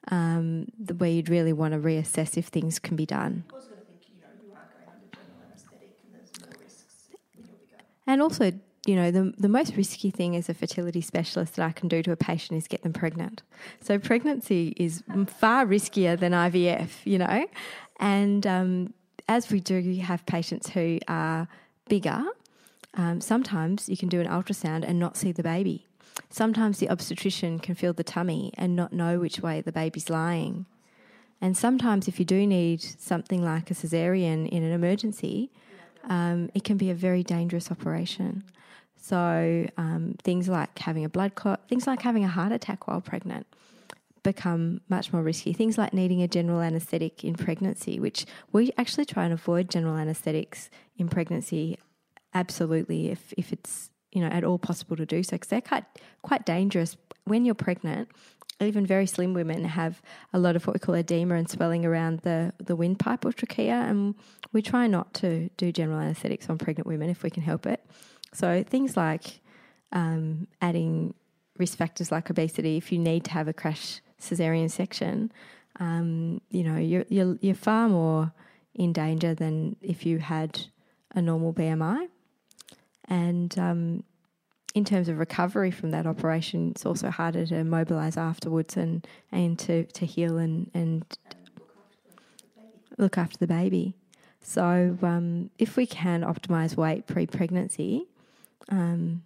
um, 0.09 0.67
the, 0.79 0.93
where 0.95 1.09
you'd 1.09 1.29
really 1.29 1.53
want 1.53 1.73
to 1.73 1.79
reassess 1.79 2.37
if 2.37 2.47
things 2.47 2.79
can 2.79 2.95
be 2.95 3.05
done. 3.05 3.43
I 3.51 3.55
was 3.55 3.65
going 3.65 3.79
to 3.79 3.85
think, 3.85 4.01
you 4.07 4.21
know, 4.21 4.27
you 4.43 4.51
are 4.53 4.67
going 4.71 4.87
under 4.87 5.15
general 5.15 5.43
anaesthetic 5.45 5.97
and 6.03 6.13
there's 6.13 6.31
more 6.39 6.63
risks 6.63 7.09
when 7.35 7.45
you're 7.45 7.57
bigger. 7.57 7.83
And 8.07 8.21
also, 8.21 8.51
you 8.87 8.95
know, 8.95 9.11
the, 9.11 9.33
the 9.37 9.49
most 9.49 9.75
risky 9.75 10.09
thing 10.09 10.35
as 10.37 10.47
a 10.47 10.53
fertility 10.53 11.01
specialist 11.01 11.57
that 11.57 11.65
I 11.65 11.73
can 11.73 11.89
do 11.89 12.01
to 12.03 12.13
a 12.13 12.15
patient 12.15 12.57
is 12.57 12.69
get 12.69 12.83
them 12.83 12.93
pregnant. 12.93 13.43
So 13.81 13.99
pregnancy 13.99 14.73
is 14.77 15.03
far 15.27 15.65
riskier 15.65 16.17
than 16.17 16.31
IVF, 16.31 16.89
you 17.03 17.17
know. 17.17 17.45
And 17.99 18.47
um, 18.47 18.93
as 19.27 19.51
we 19.51 19.59
do 19.59 19.99
have 19.99 20.25
patients 20.25 20.69
who 20.69 20.99
are 21.09 21.49
bigger, 21.89 22.23
um, 22.93 23.19
sometimes 23.19 23.89
you 23.89 23.97
can 23.97 24.07
do 24.07 24.21
an 24.21 24.27
ultrasound 24.27 24.85
and 24.87 24.97
not 24.97 25.17
see 25.17 25.33
the 25.33 25.43
baby. 25.43 25.85
Sometimes 26.29 26.79
the 26.79 26.89
obstetrician 26.89 27.59
can 27.59 27.75
feel 27.75 27.91
the 27.91 28.05
tummy 28.05 28.53
and 28.57 28.73
not 28.73 28.93
know 28.93 29.19
which 29.19 29.41
way 29.41 29.59
the 29.59 29.73
baby's 29.73 30.09
lying. 30.09 30.65
And 31.41 31.55
sometimes, 31.55 32.07
if 32.07 32.19
you 32.19 32.25
do 32.25 32.47
need 32.47 32.81
something 32.81 33.43
like 33.43 33.69
a 33.69 33.75
cesarean 33.75 34.49
in 34.49 34.63
an 34.63 34.71
emergency, 34.71 35.51
um, 36.05 36.49
it 36.55 36.63
can 36.63 36.77
be 36.77 36.89
a 36.89 36.95
very 36.95 37.21
dangerous 37.21 37.69
operation. 37.69 38.43
So, 38.99 39.67
um, 39.77 40.15
things 40.23 40.49
like 40.49 40.77
having 40.79 41.05
a 41.05 41.09
blood 41.09 41.35
clot, 41.35 41.67
things 41.69 41.87
like 41.87 42.01
having 42.01 42.23
a 42.23 42.27
heart 42.27 42.51
attack 42.51 42.87
while 42.87 43.01
pregnant 43.01 43.47
become 44.23 44.81
much 44.89 45.13
more 45.13 45.23
risky. 45.23 45.53
Things 45.53 45.77
like 45.77 45.93
needing 45.93 46.21
a 46.21 46.27
general 46.27 46.59
anaesthetic 46.59 47.23
in 47.23 47.35
pregnancy, 47.35 47.99
which 47.99 48.25
we 48.51 48.71
actually 48.77 49.05
try 49.05 49.23
and 49.23 49.33
avoid 49.33 49.69
general 49.69 49.95
anaesthetics 49.95 50.69
in 50.97 51.07
pregnancy 51.07 51.77
absolutely 52.33 53.09
if, 53.09 53.33
if 53.37 53.51
it's 53.51 53.89
you 54.11 54.21
know 54.21 54.27
at 54.27 54.43
all 54.43 54.59
possible 54.59 54.95
to 54.95 55.05
do 55.05 55.23
so 55.23 55.31
because 55.35 55.49
they're 55.49 55.61
quite 55.61 55.85
quite 56.21 56.45
dangerous 56.45 56.97
when 57.25 57.45
you're 57.45 57.55
pregnant. 57.55 58.09
Even 58.59 58.87
very 58.87 59.05
slim 59.05 59.35
women 59.35 59.63
have 59.65 60.01
a 60.33 60.39
lot 60.39 60.55
of 60.55 60.65
what 60.65 60.73
we 60.73 60.79
call 60.79 60.95
edema 60.95 61.35
and 61.35 61.47
swelling 61.47 61.85
around 61.85 62.21
the, 62.21 62.51
the 62.57 62.75
windpipe 62.75 63.23
or 63.23 63.31
trachea, 63.31 63.85
and 63.87 64.15
we 64.51 64.63
try 64.63 64.87
not 64.87 65.13
to 65.13 65.49
do 65.57 65.71
general 65.71 65.99
anaesthetics 65.99 66.49
on 66.49 66.57
pregnant 66.57 66.87
women 66.87 67.07
if 67.07 67.21
we 67.21 67.29
can 67.29 67.43
help 67.43 67.67
it. 67.67 67.85
So 68.33 68.63
things 68.63 68.97
like 68.97 69.41
um, 69.91 70.47
adding 70.61 71.13
risk 71.57 71.77
factors 71.77 72.11
like 72.11 72.29
obesity, 72.29 72.77
if 72.77 72.91
you 72.91 72.99
need 72.99 73.23
to 73.25 73.31
have 73.31 73.47
a 73.47 73.53
crash 73.53 74.01
cesarean 74.21 74.69
section, 74.69 75.31
um, 75.79 76.41
you 76.49 76.63
know 76.63 76.77
you're, 76.77 77.05
you're 77.07 77.37
you're 77.39 77.55
far 77.55 77.87
more 77.87 78.31
in 78.73 78.93
danger 78.93 79.33
than 79.33 79.75
if 79.81 80.05
you 80.05 80.19
had 80.19 80.67
a 81.15 81.21
normal 81.21 81.53
BMI. 81.53 82.07
And 83.05 83.57
um, 83.57 84.03
in 84.75 84.85
terms 84.85 85.09
of 85.09 85.17
recovery 85.17 85.71
from 85.71 85.91
that 85.91 86.05
operation, 86.05 86.71
it's 86.71 86.85
also 86.85 87.09
harder 87.09 87.45
to 87.47 87.63
mobilise 87.63 88.17
afterwards 88.17 88.77
and, 88.77 89.05
and 89.31 89.57
to, 89.59 89.85
to 89.85 90.05
heal 90.05 90.37
and, 90.37 90.69
and 90.73 91.03
look 92.97 93.17
after 93.17 93.37
the 93.37 93.47
baby. 93.47 93.95
So, 94.41 94.97
um, 95.01 95.49
if 95.57 95.75
we 95.75 95.87
can 95.87 96.21
optimise 96.21 96.77
weight 96.77 97.07
pre 97.07 97.25
pregnancy, 97.25 98.07
um, 98.69 99.23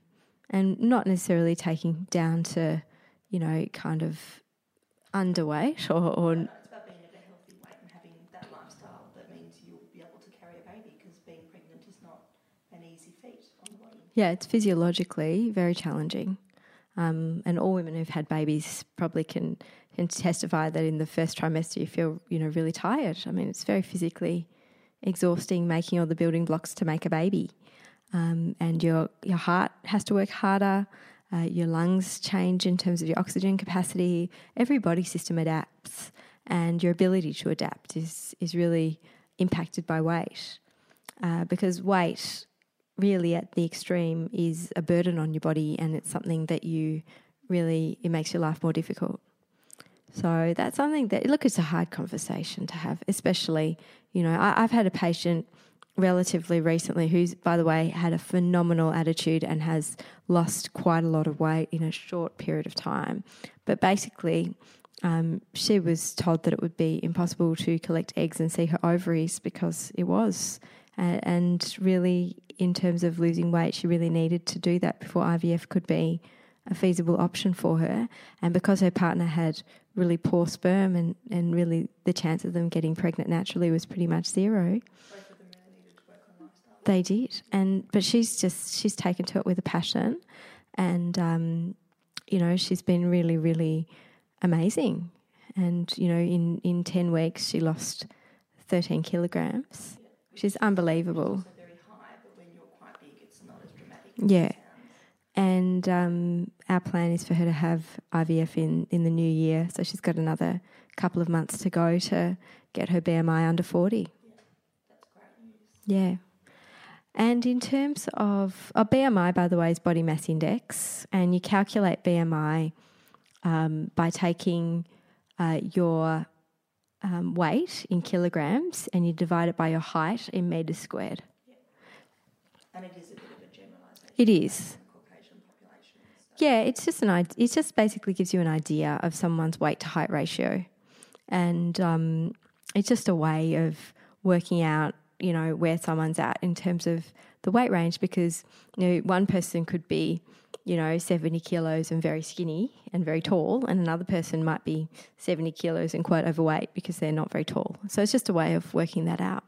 and 0.50 0.80
not 0.80 1.08
necessarily 1.08 1.56
taking 1.56 2.08
down 2.10 2.44
to, 2.44 2.84
you 3.30 3.40
know, 3.40 3.66
kind 3.74 4.04
of 4.04 4.20
underweight 5.14 5.90
or, 5.90 6.14
or 6.18 6.36
No, 6.36 6.42
it's 6.44 6.68
about 6.68 6.88
being 6.88 7.00
at 7.04 7.14
a 7.14 7.28
healthy 7.28 7.56
weight 7.64 7.76
and 7.82 7.92
having 7.92 8.12
that 8.32 8.48
lifestyle 8.52 9.08
that 9.16 9.34
means 9.34 9.56
you'll 9.68 9.82
be 9.94 10.00
able 10.00 10.20
to 10.20 10.30
carry 10.40 10.54
a 10.66 10.72
baby 10.72 10.96
because 10.98 11.18
being 11.26 11.42
pregnant 11.52 11.82
is 11.88 11.96
not 12.04 12.22
an 12.72 12.84
easy 12.84 13.12
feat 13.22 13.46
on 13.62 13.74
the 13.74 13.84
body. 13.84 13.98
Yeah, 14.16 14.32
it's 14.32 14.46
physiologically 14.46 15.50
very 15.50 15.76
challenging. 15.76 16.38
Um, 16.98 17.42
and 17.46 17.58
all 17.58 17.74
women 17.74 17.96
who've 17.96 18.10
had 18.10 18.28
babies 18.28 18.84
probably 18.98 19.24
can, 19.24 19.58
can 19.96 20.10
testify 20.10 20.70
that 20.70 20.84
in 20.84 20.98
the 20.98 21.06
first 21.06 21.38
trimester 21.38 21.78
you 21.78 21.88
feel, 21.88 22.22
you 22.28 22.38
know, 22.38 22.48
really 22.48 22.74
tired. 22.74 23.18
I 23.26 23.32
mean, 23.32 23.48
it's 23.48 23.64
very 23.64 23.82
physically 23.82 24.48
exhausting 25.02 25.68
making 25.68 26.00
all 26.00 26.06
the 26.06 26.16
building 26.16 26.46
blocks 26.46 26.74
to 26.76 26.86
make 26.86 27.06
a 27.06 27.10
baby. 27.10 27.50
Um, 28.14 28.56
and 28.60 28.84
your, 28.84 29.10
your 29.24 29.38
heart 29.38 29.72
has 29.86 30.04
to 30.06 30.14
work 30.14 30.30
harder. 30.30 30.88
Uh, 31.34 31.48
your 31.50 31.68
lungs 31.68 32.20
change 32.20 32.66
in 32.66 32.78
terms 32.78 33.02
of 33.02 33.08
your 33.08 33.18
oxygen 33.18 33.58
capacity. 33.58 34.30
Every 34.58 34.78
body 34.78 35.04
system 35.04 35.38
adapts, 35.38 36.12
and 36.48 36.84
your 36.84 36.92
ability 36.92 37.34
to 37.36 37.50
adapt 37.50 37.96
is, 37.96 38.36
is 38.42 38.54
really 38.54 39.00
impacted 39.38 39.88
by 39.88 40.02
weight. 40.02 40.60
Uh, 41.24 41.46
because 41.46 41.82
weight 41.82 42.46
really 42.98 43.36
at 43.36 43.52
the 43.54 43.66
extreme 43.66 44.30
is 44.34 44.72
a 44.76 44.82
burden 44.82 45.18
on 45.20 45.34
your 45.34 45.42
body 45.42 45.76
and 45.80 45.96
it's 45.96 46.10
something 46.10 46.46
that 46.48 46.64
you 46.64 47.02
really 47.50 47.98
it 48.02 48.10
makes 48.10 48.34
your 48.34 48.42
life 48.42 48.64
more 48.64 48.74
difficult 48.74 49.20
so 50.14 50.54
that's 50.56 50.78
something 50.78 51.08
that 51.10 51.26
look 51.26 51.46
it's 51.46 51.58
a 51.58 51.64
hard 51.64 51.90
conversation 51.90 52.66
to 52.68 52.76
have 52.76 53.04
especially 53.08 53.78
you 54.14 54.24
know 54.24 54.38
I, 54.38 54.64
i've 54.64 54.72
had 54.72 54.86
a 54.86 54.92
patient 54.92 55.48
relatively 55.98 56.62
recently 56.62 57.10
who's 57.10 57.36
by 57.36 57.58
the 57.58 57.66
way 57.66 57.90
had 57.90 58.14
a 58.14 58.18
phenomenal 58.18 58.92
attitude 58.94 59.44
and 59.44 59.62
has 59.62 59.98
lost 60.28 60.74
quite 60.74 61.04
a 61.04 61.08
lot 61.08 61.28
of 61.28 61.40
weight 61.40 61.68
in 61.72 61.84
a 61.84 61.92
short 61.92 62.38
period 62.38 62.66
of 62.66 62.74
time 62.74 63.24
but 63.66 63.80
basically 63.80 64.56
um, 65.04 65.42
she 65.54 65.80
was 65.80 66.14
told 66.14 66.44
that 66.44 66.54
it 66.54 66.62
would 66.62 66.78
be 66.78 67.00
impossible 67.02 67.56
to 67.56 67.80
collect 67.80 68.14
eggs 68.16 68.40
and 68.40 68.52
see 68.52 68.68
her 68.68 68.80
ovaries 68.84 69.40
because 69.40 69.92
it 69.96 70.04
was 70.04 70.60
and, 70.98 71.20
and 71.24 71.76
really 71.80 72.38
in 72.62 72.76
terms 72.76 73.04
of 73.04 73.18
losing 73.18 73.52
weight, 73.52 73.74
she 73.74 73.88
really 73.88 74.10
needed 74.10 74.46
to 74.46 74.60
do 74.60 74.78
that 74.80 75.00
before 75.00 75.24
IVF 75.24 75.68
could 75.68 75.88
be 75.88 76.22
a 76.70 76.76
feasible 76.76 77.20
option 77.20 77.56
for 77.56 77.80
her. 77.80 78.08
And 78.40 78.54
because 78.54 78.82
her 78.82 78.92
partner 78.92 79.26
had 79.26 79.64
really 79.96 80.18
poor 80.18 80.46
sperm 80.46 80.96
and, 80.96 81.16
and 81.32 81.56
really 81.56 81.90
the 82.04 82.14
chance 82.14 82.46
of 82.46 82.54
them 82.54 82.70
getting 82.70 82.94
pregnant 82.94 83.32
naturally 83.32 83.72
was 83.72 83.86
pretty 83.86 84.06
much 84.06 84.28
zero. 84.28 84.80
Both 85.10 85.32
of 85.32 85.38
them 85.40 85.48
really 85.50 85.74
needed 85.76 85.98
to 85.98 86.04
work 86.08 86.22
on 86.40 86.46
lifestyle. 86.46 86.71
They 86.86 87.02
did. 87.02 87.42
And 87.52 87.90
but 87.92 88.04
she's 88.04 88.40
just 88.40 88.80
she's 88.80 88.96
taken 88.96 89.26
to 89.26 89.40
it 89.40 89.46
with 89.46 89.58
a 89.58 89.64
passion 89.64 90.20
and 90.76 91.18
um, 91.20 91.76
you 92.32 92.40
know, 92.40 92.56
she's 92.56 92.82
been 92.82 93.10
really, 93.10 93.38
really 93.38 93.88
amazing. 94.42 95.12
And, 95.56 95.92
you 95.98 96.08
know, 96.08 96.18
in, 96.18 96.60
in 96.64 96.84
ten 96.84 97.12
weeks 97.12 97.48
she 97.48 97.60
lost 97.60 98.08
thirteen 98.68 99.04
kilograms. 99.04 99.98
Which 100.32 100.46
is 100.46 100.56
unbelievable. 100.58 101.44
High, 101.90 102.06
but 102.24 102.38
when 102.38 102.48
you're 102.56 102.64
quite 102.80 103.00
big, 103.02 103.12
it's 103.22 103.42
not 103.46 103.58
as 103.64 103.72
dramatic. 103.72 104.14
Yeah. 104.18 104.46
As 104.46 104.50
it 104.50 104.56
sounds. 104.56 104.68
And 105.36 105.90
um, 105.90 106.52
our 106.70 106.80
plan 106.80 107.12
is 107.12 107.26
for 107.26 107.34
her 107.34 107.44
to 107.44 107.52
have 107.52 107.84
IVF 108.14 108.56
in, 108.56 108.88
in 108.92 109.04
the 109.04 109.10
new 109.10 109.30
year. 109.30 109.68
So 109.76 109.84
she's 109.84 110.00
got 110.00 110.16
another 110.16 110.62
couple 110.96 111.22
of 111.22 111.28
months 111.28 111.58
to 111.60 111.70
go 111.70 112.00
to 112.00 112.38
get 112.72 112.90
her 112.90 113.02
BMI 113.02 113.48
under 113.48 113.64
40. 113.64 114.08
That's 114.88 115.04
great 115.14 115.26
news. 115.46 115.62
Yeah. 115.86 116.16
And 117.14 117.46
in 117.46 117.60
terms 117.60 118.08
of 118.14 118.72
oh, 118.74 118.86
BMI, 118.86 119.34
by 119.34 119.48
the 119.48 119.58
way, 119.58 119.72
is 119.72 119.80
body 119.80 120.02
mass 120.02 120.30
index, 120.30 121.06
and 121.12 121.34
you 121.34 121.42
calculate 121.42 122.04
BMI 122.04 122.72
um, 123.44 123.92
by 123.96 124.10
taking 124.10 124.86
uh, 125.38 125.60
your 125.74 126.26
um, 127.04 127.34
weight 127.34 127.86
in 127.90 128.02
kilograms 128.02 128.88
and 128.94 129.06
you 129.06 129.14
divide 129.14 129.50
it 129.50 129.58
by 129.58 129.70
your 129.70 129.80
height 129.80 130.30
in 130.30 130.50
meters 130.50 130.78
squared. 130.78 131.24
And 132.74 132.86
it 132.86 132.94
is 132.98 133.12
a 133.12 133.16
bit 133.16 133.24
of 133.24 133.44
a 133.44 133.56
generalisation. 133.56 134.10
It 134.18 134.30
is. 134.30 134.78
Caucasian 134.94 135.42
population. 135.48 136.00
So 136.38 136.46
Yeah, 136.46 136.62
it's 136.62 136.86
just 136.86 137.02
an 137.02 137.28
it 137.38 137.52
just 137.52 137.76
basically 137.76 138.14
gives 138.14 138.34
you 138.34 138.40
an 138.40 138.48
idea 138.48 139.00
of 139.04 139.14
someone's 139.14 139.60
weight 139.60 139.80
to 139.82 139.88
height 139.88 140.10
ratio, 140.10 140.66
and 141.28 141.80
um, 141.82 142.34
it's 142.76 142.88
just 142.88 143.10
a 143.10 143.16
way 143.16 143.56
of 143.56 143.78
working 144.24 144.62
out 144.62 144.96
you 145.22 145.34
know 145.34 145.56
where 145.56 145.78
someone's 145.78 146.20
at 146.20 146.38
in 146.42 146.56
terms 146.56 146.88
of 146.88 147.06
the 147.44 147.52
weight 147.52 147.72
range 147.72 148.00
because 148.00 148.44
you 148.78 148.88
know 148.88 148.98
one 149.00 149.26
person 149.26 149.66
could 149.66 149.88
be 149.88 150.22
you 150.66 150.76
know 150.76 150.98
70 150.98 151.40
kilos 151.40 151.92
and 151.92 152.02
very 152.02 152.22
skinny 152.22 152.72
and 152.94 153.06
very 153.06 153.22
tall 153.22 153.66
and 153.66 153.80
another 153.80 154.04
person 154.04 154.44
might 154.44 154.64
be 154.64 154.88
70 155.18 155.52
kilos 155.54 155.94
and 155.94 156.04
quite 156.04 156.26
overweight 156.26 156.74
because 156.74 156.98
they're 156.98 157.12
not 157.12 157.32
very 157.32 157.46
tall. 157.46 157.76
So 157.88 158.02
it's 158.02 158.12
just 158.12 158.30
a 158.30 158.34
way 158.34 158.54
of 158.54 158.74
working 158.74 159.06
that 159.06 159.22
out. 159.22 159.44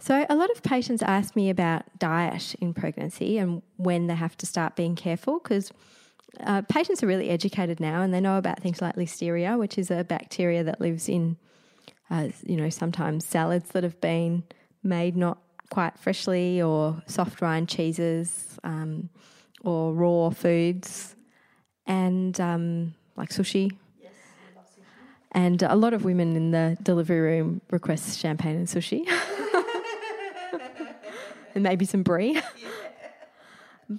So, 0.00 0.26
a 0.28 0.36
lot 0.36 0.50
of 0.50 0.62
patients 0.62 1.02
ask 1.02 1.34
me 1.34 1.48
about 1.48 1.84
diet 1.98 2.54
in 2.60 2.74
pregnancy 2.74 3.38
and 3.38 3.62
when 3.76 4.06
they 4.06 4.14
have 4.14 4.36
to 4.38 4.46
start 4.46 4.76
being 4.76 4.96
careful 4.96 5.38
because 5.38 5.72
uh, 6.40 6.62
patients 6.62 7.02
are 7.02 7.06
really 7.06 7.30
educated 7.30 7.80
now 7.80 8.02
and 8.02 8.12
they 8.12 8.20
know 8.20 8.36
about 8.36 8.60
things 8.60 8.82
like 8.82 8.96
listeria, 8.96 9.58
which 9.58 9.78
is 9.78 9.90
a 9.90 10.04
bacteria 10.04 10.62
that 10.64 10.80
lives 10.80 11.08
in, 11.08 11.38
uh, 12.10 12.28
you 12.46 12.56
know, 12.56 12.68
sometimes 12.68 13.24
salads 13.24 13.70
that 13.70 13.82
have 13.82 14.00
been 14.00 14.44
made 14.82 15.16
not 15.16 15.38
quite 15.70 15.98
freshly 15.98 16.60
or 16.60 17.02
soft 17.06 17.40
rind 17.40 17.68
cheeses 17.68 18.58
um, 18.64 19.08
or 19.62 19.92
raw 19.92 20.30
foods 20.30 21.16
and 21.86 22.38
um, 22.40 22.94
like 23.16 23.30
sushi. 23.30 23.70
Yes, 24.00 24.12
sushi. 24.54 24.82
And 25.32 25.62
a 25.62 25.74
lot 25.74 25.94
of 25.94 26.04
women 26.04 26.36
in 26.36 26.50
the 26.50 26.76
delivery 26.82 27.20
room 27.20 27.60
request 27.70 28.18
champagne 28.18 28.56
and 28.56 28.68
sushi. 28.68 29.08
and 31.54 31.62
maybe 31.62 31.84
some 31.84 32.02
brie. 32.02 32.40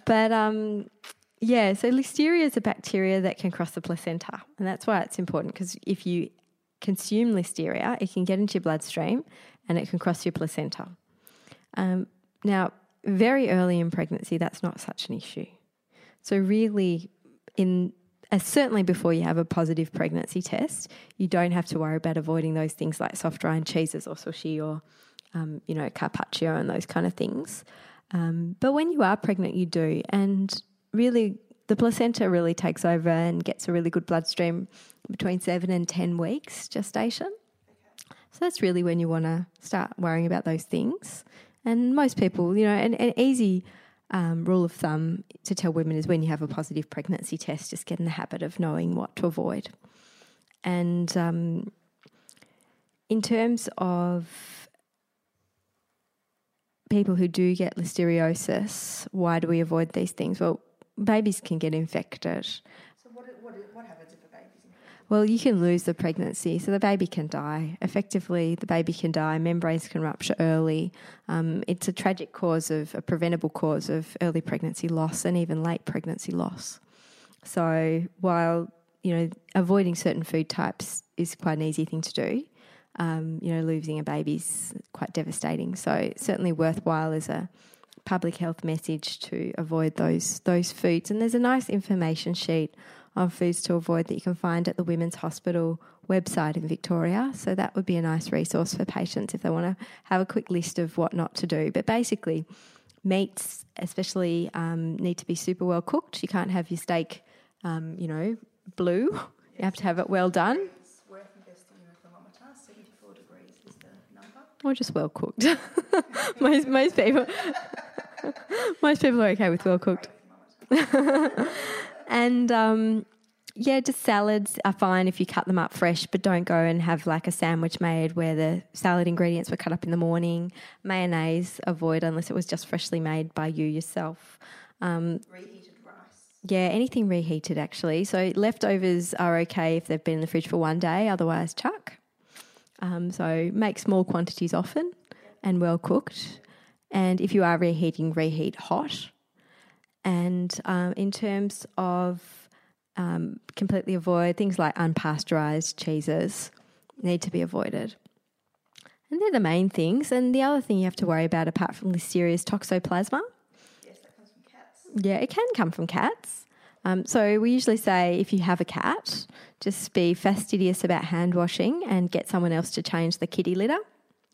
But 0.06 0.32
um, 0.32 0.90
yeah, 1.40 1.74
so 1.74 1.92
listeria 1.92 2.44
is 2.44 2.58
a 2.58 2.62
bacteria 2.62 3.22
that 3.22 3.38
can 3.38 3.52
cross 3.52 3.72
the 3.72 3.82
placenta. 3.82 4.42
And 4.58 4.68
that's 4.68 4.88
why 4.88 5.02
it's 5.02 5.20
important 5.20 5.54
because 5.54 5.78
if 5.86 6.06
you 6.06 6.30
consume 6.82 7.34
listeria, 7.34 7.98
it 8.02 8.12
can 8.14 8.26
get 8.26 8.40
into 8.40 8.56
your 8.56 8.62
bloodstream 8.62 9.24
and 9.68 9.78
it 9.78 9.90
can 9.90 10.00
cross 10.00 10.26
your 10.26 10.32
placenta. 10.32 10.88
Um, 11.78 12.08
now, 12.44 12.72
very 13.04 13.50
early 13.50 13.80
in 13.80 13.92
pregnancy, 13.92 14.38
that's 14.38 14.64
not 14.64 14.80
such 14.80 15.10
an 15.10 15.16
issue. 15.16 15.46
So, 16.22 16.38
really, 16.38 17.10
in 17.56 17.94
uh, 18.32 18.40
certainly 18.40 18.84
before 18.84 19.14
you 19.14 19.22
have 19.22 19.38
a 19.38 19.46
positive 19.46 19.92
pregnancy 19.92 20.42
test, 20.42 20.92
you 21.18 21.28
don't 21.28 21.52
have 21.52 21.66
to 21.68 21.80
worry 21.80 21.96
about 21.96 22.18
avoiding 22.18 22.54
those 22.54 22.74
things 22.74 23.00
like 23.00 23.16
soft 23.16 23.44
rind 23.44 23.66
cheeses 23.66 24.08
or 24.08 24.16
sushi 24.16 24.64
or, 24.64 24.82
um, 25.34 25.62
you 25.68 25.76
know, 25.76 25.90
carpaccio 25.90 26.56
and 26.56 26.70
those 26.70 26.86
kind 26.86 27.06
of 27.06 27.14
things. 27.14 27.64
Um, 28.12 28.56
but 28.60 28.74
when 28.74 28.92
you 28.92 29.04
are 29.04 29.18
pregnant, 29.18 29.54
you 29.54 29.66
do. 29.66 30.02
And 30.10 30.54
really, 30.92 31.38
the 31.68 31.76
placenta 31.76 32.30
really 32.30 32.54
takes 32.54 32.86
over 32.86 33.10
and 33.10 33.44
gets 33.44 33.68
a 33.68 33.72
really 33.72 33.90
good 33.90 34.06
bloodstream 34.06 34.68
between 35.10 35.40
seven 35.40 35.72
and 35.72 35.88
10 35.88 36.18
weeks 36.18 36.68
gestation. 36.68 37.32
So 38.32 38.40
that's 38.40 38.62
really 38.62 38.84
when 38.84 39.00
you 39.00 39.08
want 39.08 39.26
to 39.26 39.48
start 39.62 39.92
worrying 39.98 40.26
about 40.26 40.46
those 40.46 40.64
things. 40.64 41.24
And 41.64 41.96
most 41.96 42.18
people, 42.18 42.56
you 42.58 42.66
know, 42.66 42.76
an, 42.76 42.94
an 42.96 43.14
easy 43.18 43.64
um, 44.12 44.46
rule 44.46 44.64
of 44.64 44.72
thumb 44.72 45.24
to 45.46 45.56
tell 45.56 45.72
women 45.72 45.98
is 45.98 46.06
when 46.06 46.22
you 46.22 46.30
have 46.30 46.42
a 46.42 46.48
positive 46.48 46.90
pregnancy 46.90 47.38
test, 47.38 47.72
just 47.72 47.86
get 47.86 48.00
in 48.00 48.06
the 48.06 48.12
habit 48.12 48.44
of 48.44 48.60
knowing 48.60 48.96
what 48.96 49.16
to 49.16 49.26
avoid. 49.26 49.70
And 50.64 51.16
um, 51.18 51.72
in 53.10 53.22
terms 53.22 53.70
of 53.78 54.70
people 56.90 57.16
who 57.16 57.28
do 57.28 57.56
get 57.56 57.76
listeriosis, 57.78 59.08
why 59.12 59.40
do 59.40 59.48
we 59.48 59.60
avoid 59.60 59.94
these 59.94 60.12
things? 60.12 60.40
Well, 60.40 60.60
babies 61.02 61.42
can 61.42 61.58
get 61.58 61.74
infected. 61.74 62.46
So 62.46 63.10
what, 63.14 63.26
what, 63.42 63.54
what 63.74 63.86
happens 63.86 64.14
if 64.14 64.20
a 64.20 64.36
baby's 64.36 64.64
in 64.64 64.72
Well, 65.10 65.26
you 65.26 65.38
can 65.40 65.62
lose 65.62 65.84
the 65.84 65.94
pregnancy, 65.94 66.60
so 66.60 66.72
the 66.72 66.80
baby 66.80 67.08
can 67.08 67.28
die. 67.28 67.78
Effectively, 67.82 68.56
the 68.56 68.66
baby 68.66 68.94
can 68.94 69.12
die. 69.12 69.38
Membranes 69.38 69.88
can 69.88 70.02
rupture 70.02 70.36
early. 70.40 70.92
Um, 71.28 71.64
it's 71.68 71.88
a 71.88 71.94
tragic 71.94 72.32
cause 72.32 72.72
of 72.72 72.96
a 72.96 73.02
preventable 73.02 73.50
cause 73.50 73.90
of 73.90 74.16
early 74.22 74.42
pregnancy 74.42 74.88
loss 74.88 75.26
and 75.26 75.38
even 75.38 75.64
late 75.64 75.86
pregnancy 75.86 76.32
loss. 76.32 76.80
So 77.44 78.04
while 78.22 78.72
you 79.04 79.16
know 79.16 79.30
avoiding 79.54 79.96
certain 79.96 80.24
food 80.24 80.50
types 80.50 81.04
is 81.16 81.36
quite 81.36 81.60
an 81.60 81.62
easy 81.62 81.86
thing 81.86 82.02
to 82.02 82.14
do, 82.14 82.44
um, 82.98 83.40
you 83.42 83.54
know 83.54 83.62
losing 83.62 84.00
a 84.00 84.04
baby 84.04 84.36
is 84.36 84.74
quite 84.94 85.14
devastating. 85.14 85.76
So 85.76 86.12
certainly 86.18 86.52
worthwhile 86.52 87.14
as 87.14 87.30
a 87.30 87.50
public 88.06 88.38
health 88.38 88.64
message 88.64 89.20
to 89.20 89.52
avoid 89.58 89.96
those 89.96 90.40
those 90.40 90.72
foods. 90.72 91.12
And 91.12 91.22
there's 91.22 91.36
a 91.36 91.40
nice 91.40 91.70
information 91.70 92.34
sheet 92.34 92.76
on 93.16 93.30
foods 93.30 93.62
to 93.64 93.74
avoid 93.76 94.08
that 94.08 94.16
you 94.16 94.22
can 94.22 94.36
find 94.36 94.68
at 94.68 94.78
the 94.78 94.84
Women's 94.84 95.16
Hospital 95.16 95.82
website 96.10 96.58
in 96.58 96.68
Victoria. 96.68 97.32
So 97.34 97.56
that 97.56 97.76
would 97.76 97.86
be 97.86 97.96
a 97.96 98.02
nice 98.02 98.32
resource 98.32 98.76
for 98.76 98.86
patients 98.86 99.34
if 99.34 99.42
they 99.42 99.50
want 99.50 99.78
to 99.78 99.86
have 100.06 100.22
a 100.22 100.26
quick 100.26 100.50
list 100.50 100.80
of 100.80 100.98
what 100.98 101.14
not 101.14 101.34
to 101.36 101.48
do. 101.48 101.72
But 101.72 101.86
basically, 101.86 102.46
meats, 103.04 103.66
especially, 103.78 104.50
um, 104.54 104.98
need 104.98 105.18
to 105.18 105.26
be 105.26 105.36
super 105.36 105.66
well 105.66 105.82
cooked. 105.82 106.22
You 106.22 106.28
can't 106.28 106.52
have 106.52 106.70
your 106.70 106.78
steak, 106.78 107.24
um, 107.64 107.96
you 107.98 108.08
know, 108.08 108.38
blue. 108.76 109.10
You 109.58 109.64
have 109.64 109.76
to 109.76 109.84
have 109.84 110.00
it 110.00 110.10
well 110.10 110.30
done 110.30 110.58
It's 110.82 111.02
worth 111.08 111.32
investing 111.38 111.78
in 111.80 111.88
a 111.88 111.96
thermometer. 112.04 112.44
74 112.66 113.14
degrees 113.14 113.56
is 113.66 113.76
the 113.76 113.88
number. 114.14 114.44
Or 114.66 114.74
just 114.74 114.94
well 114.94 115.10
cooked. 115.10 115.46
most 116.40 116.68
most 116.68 116.96
people 116.96 117.26
most 118.82 119.02
people 119.02 119.22
are 119.22 119.30
okay 119.30 119.50
with 119.50 119.64
well 119.66 119.80
cooked. 119.80 120.10
and 122.08 122.52
um, 122.52 123.06
yeah, 123.56 123.80
just 123.80 124.02
salads 124.02 124.60
are 124.66 124.74
fine 124.74 125.08
if 125.08 125.20
you 125.20 125.26
cut 125.26 125.46
them 125.46 125.60
up 125.60 125.74
fresh, 125.74 126.08
but 126.08 126.22
don't 126.22 126.44
go 126.44 126.56
and 126.56 126.82
have 126.82 127.06
like 127.08 127.28
a 127.28 127.32
sandwich 127.32 127.80
made 127.80 128.14
where 128.14 128.36
the 128.36 128.64
salad 128.74 129.08
ingredients 129.08 129.50
were 129.52 129.58
cut 129.58 129.72
up 129.72 129.84
in 129.84 129.92
the 129.92 129.98
morning. 129.98 130.52
Mayonnaise, 130.84 131.60
avoid 131.66 132.04
unless 132.04 132.30
it 132.30 132.34
was 132.34 132.46
just 132.46 132.68
freshly 132.68 133.00
made 133.00 133.34
by 133.34 133.48
you 133.48 133.66
yourself. 133.66 134.40
Um, 134.82 135.22
Reheated 135.32 135.74
rice. 135.86 135.94
yeah, 136.44 136.68
anything 136.72 137.08
reheated 137.08 137.58
actually. 137.58 138.04
So 138.04 138.34
leftovers 138.36 139.14
are 139.14 139.38
okay 139.40 139.78
if 139.78 139.86
they've 139.86 140.04
been 140.04 140.16
in 140.16 140.22
the 140.22 140.28
fridge 140.28 140.48
for 140.48 140.58
one 140.58 140.80
day, 140.80 141.08
otherwise 141.08 141.54
chuck. 141.54 141.94
Um, 142.80 143.12
so 143.12 143.50
make 143.54 143.80
small 143.80 144.04
quantities 144.04 144.54
often 144.54 144.92
and 145.44 145.62
well 145.62 145.78
cooked. 145.78 146.42
And 146.92 147.22
if 147.22 147.34
you 147.34 147.44
are 147.44 147.58
reheating, 147.58 148.14
reheat 148.14 148.56
hot. 148.56 149.10
And 150.04 150.58
um, 150.66 150.94
in 150.94 151.12
terms 151.12 151.66
of 151.78 152.50
um, 152.96 153.40
completely 153.56 153.96
avoid 153.96 154.38
things 154.38 154.60
like 154.60 154.76
unpasteurized 154.76 155.76
cheeses, 155.78 156.52
need 157.02 157.22
to 157.22 157.32
be 157.32 157.42
avoided. 157.42 157.96
And 159.10 159.22
they're 159.22 159.32
the 159.32 159.40
main 159.40 159.70
things. 159.70 160.12
And 160.12 160.34
the 160.34 160.42
other 160.42 160.62
thing 160.62 160.78
you 160.78 160.86
have 160.86 160.96
to 160.98 161.06
worry 161.06 161.26
about, 161.26 161.48
apart 161.48 161.76
from 161.76 161.92
listeria, 161.92 162.34
is 162.34 162.46
toxoplasma. 162.46 163.22
Yes, 163.84 164.00
that 164.00 164.16
comes 164.16 164.30
from 164.32 164.44
cats. 164.52 164.88
Yeah, 164.96 165.18
it 165.18 165.30
can 165.30 165.46
come 165.56 165.72
from 165.72 165.88
cats. 165.88 166.46
Um, 166.86 167.04
so 167.06 167.40
we 167.40 167.52
usually 167.52 167.78
say 167.78 168.20
if 168.20 168.32
you 168.32 168.40
have 168.40 168.62
a 168.62 168.66
cat, 168.66 169.26
just 169.60 169.92
be 169.94 170.14
fastidious 170.14 170.84
about 170.84 171.06
hand 171.06 171.34
washing 171.34 171.84
and 171.88 172.12
get 172.12 172.30
someone 172.30 172.52
else 172.52 172.70
to 172.72 172.84
change 172.84 173.18
the 173.18 173.26
kitty 173.28 173.56
litter 173.56 173.80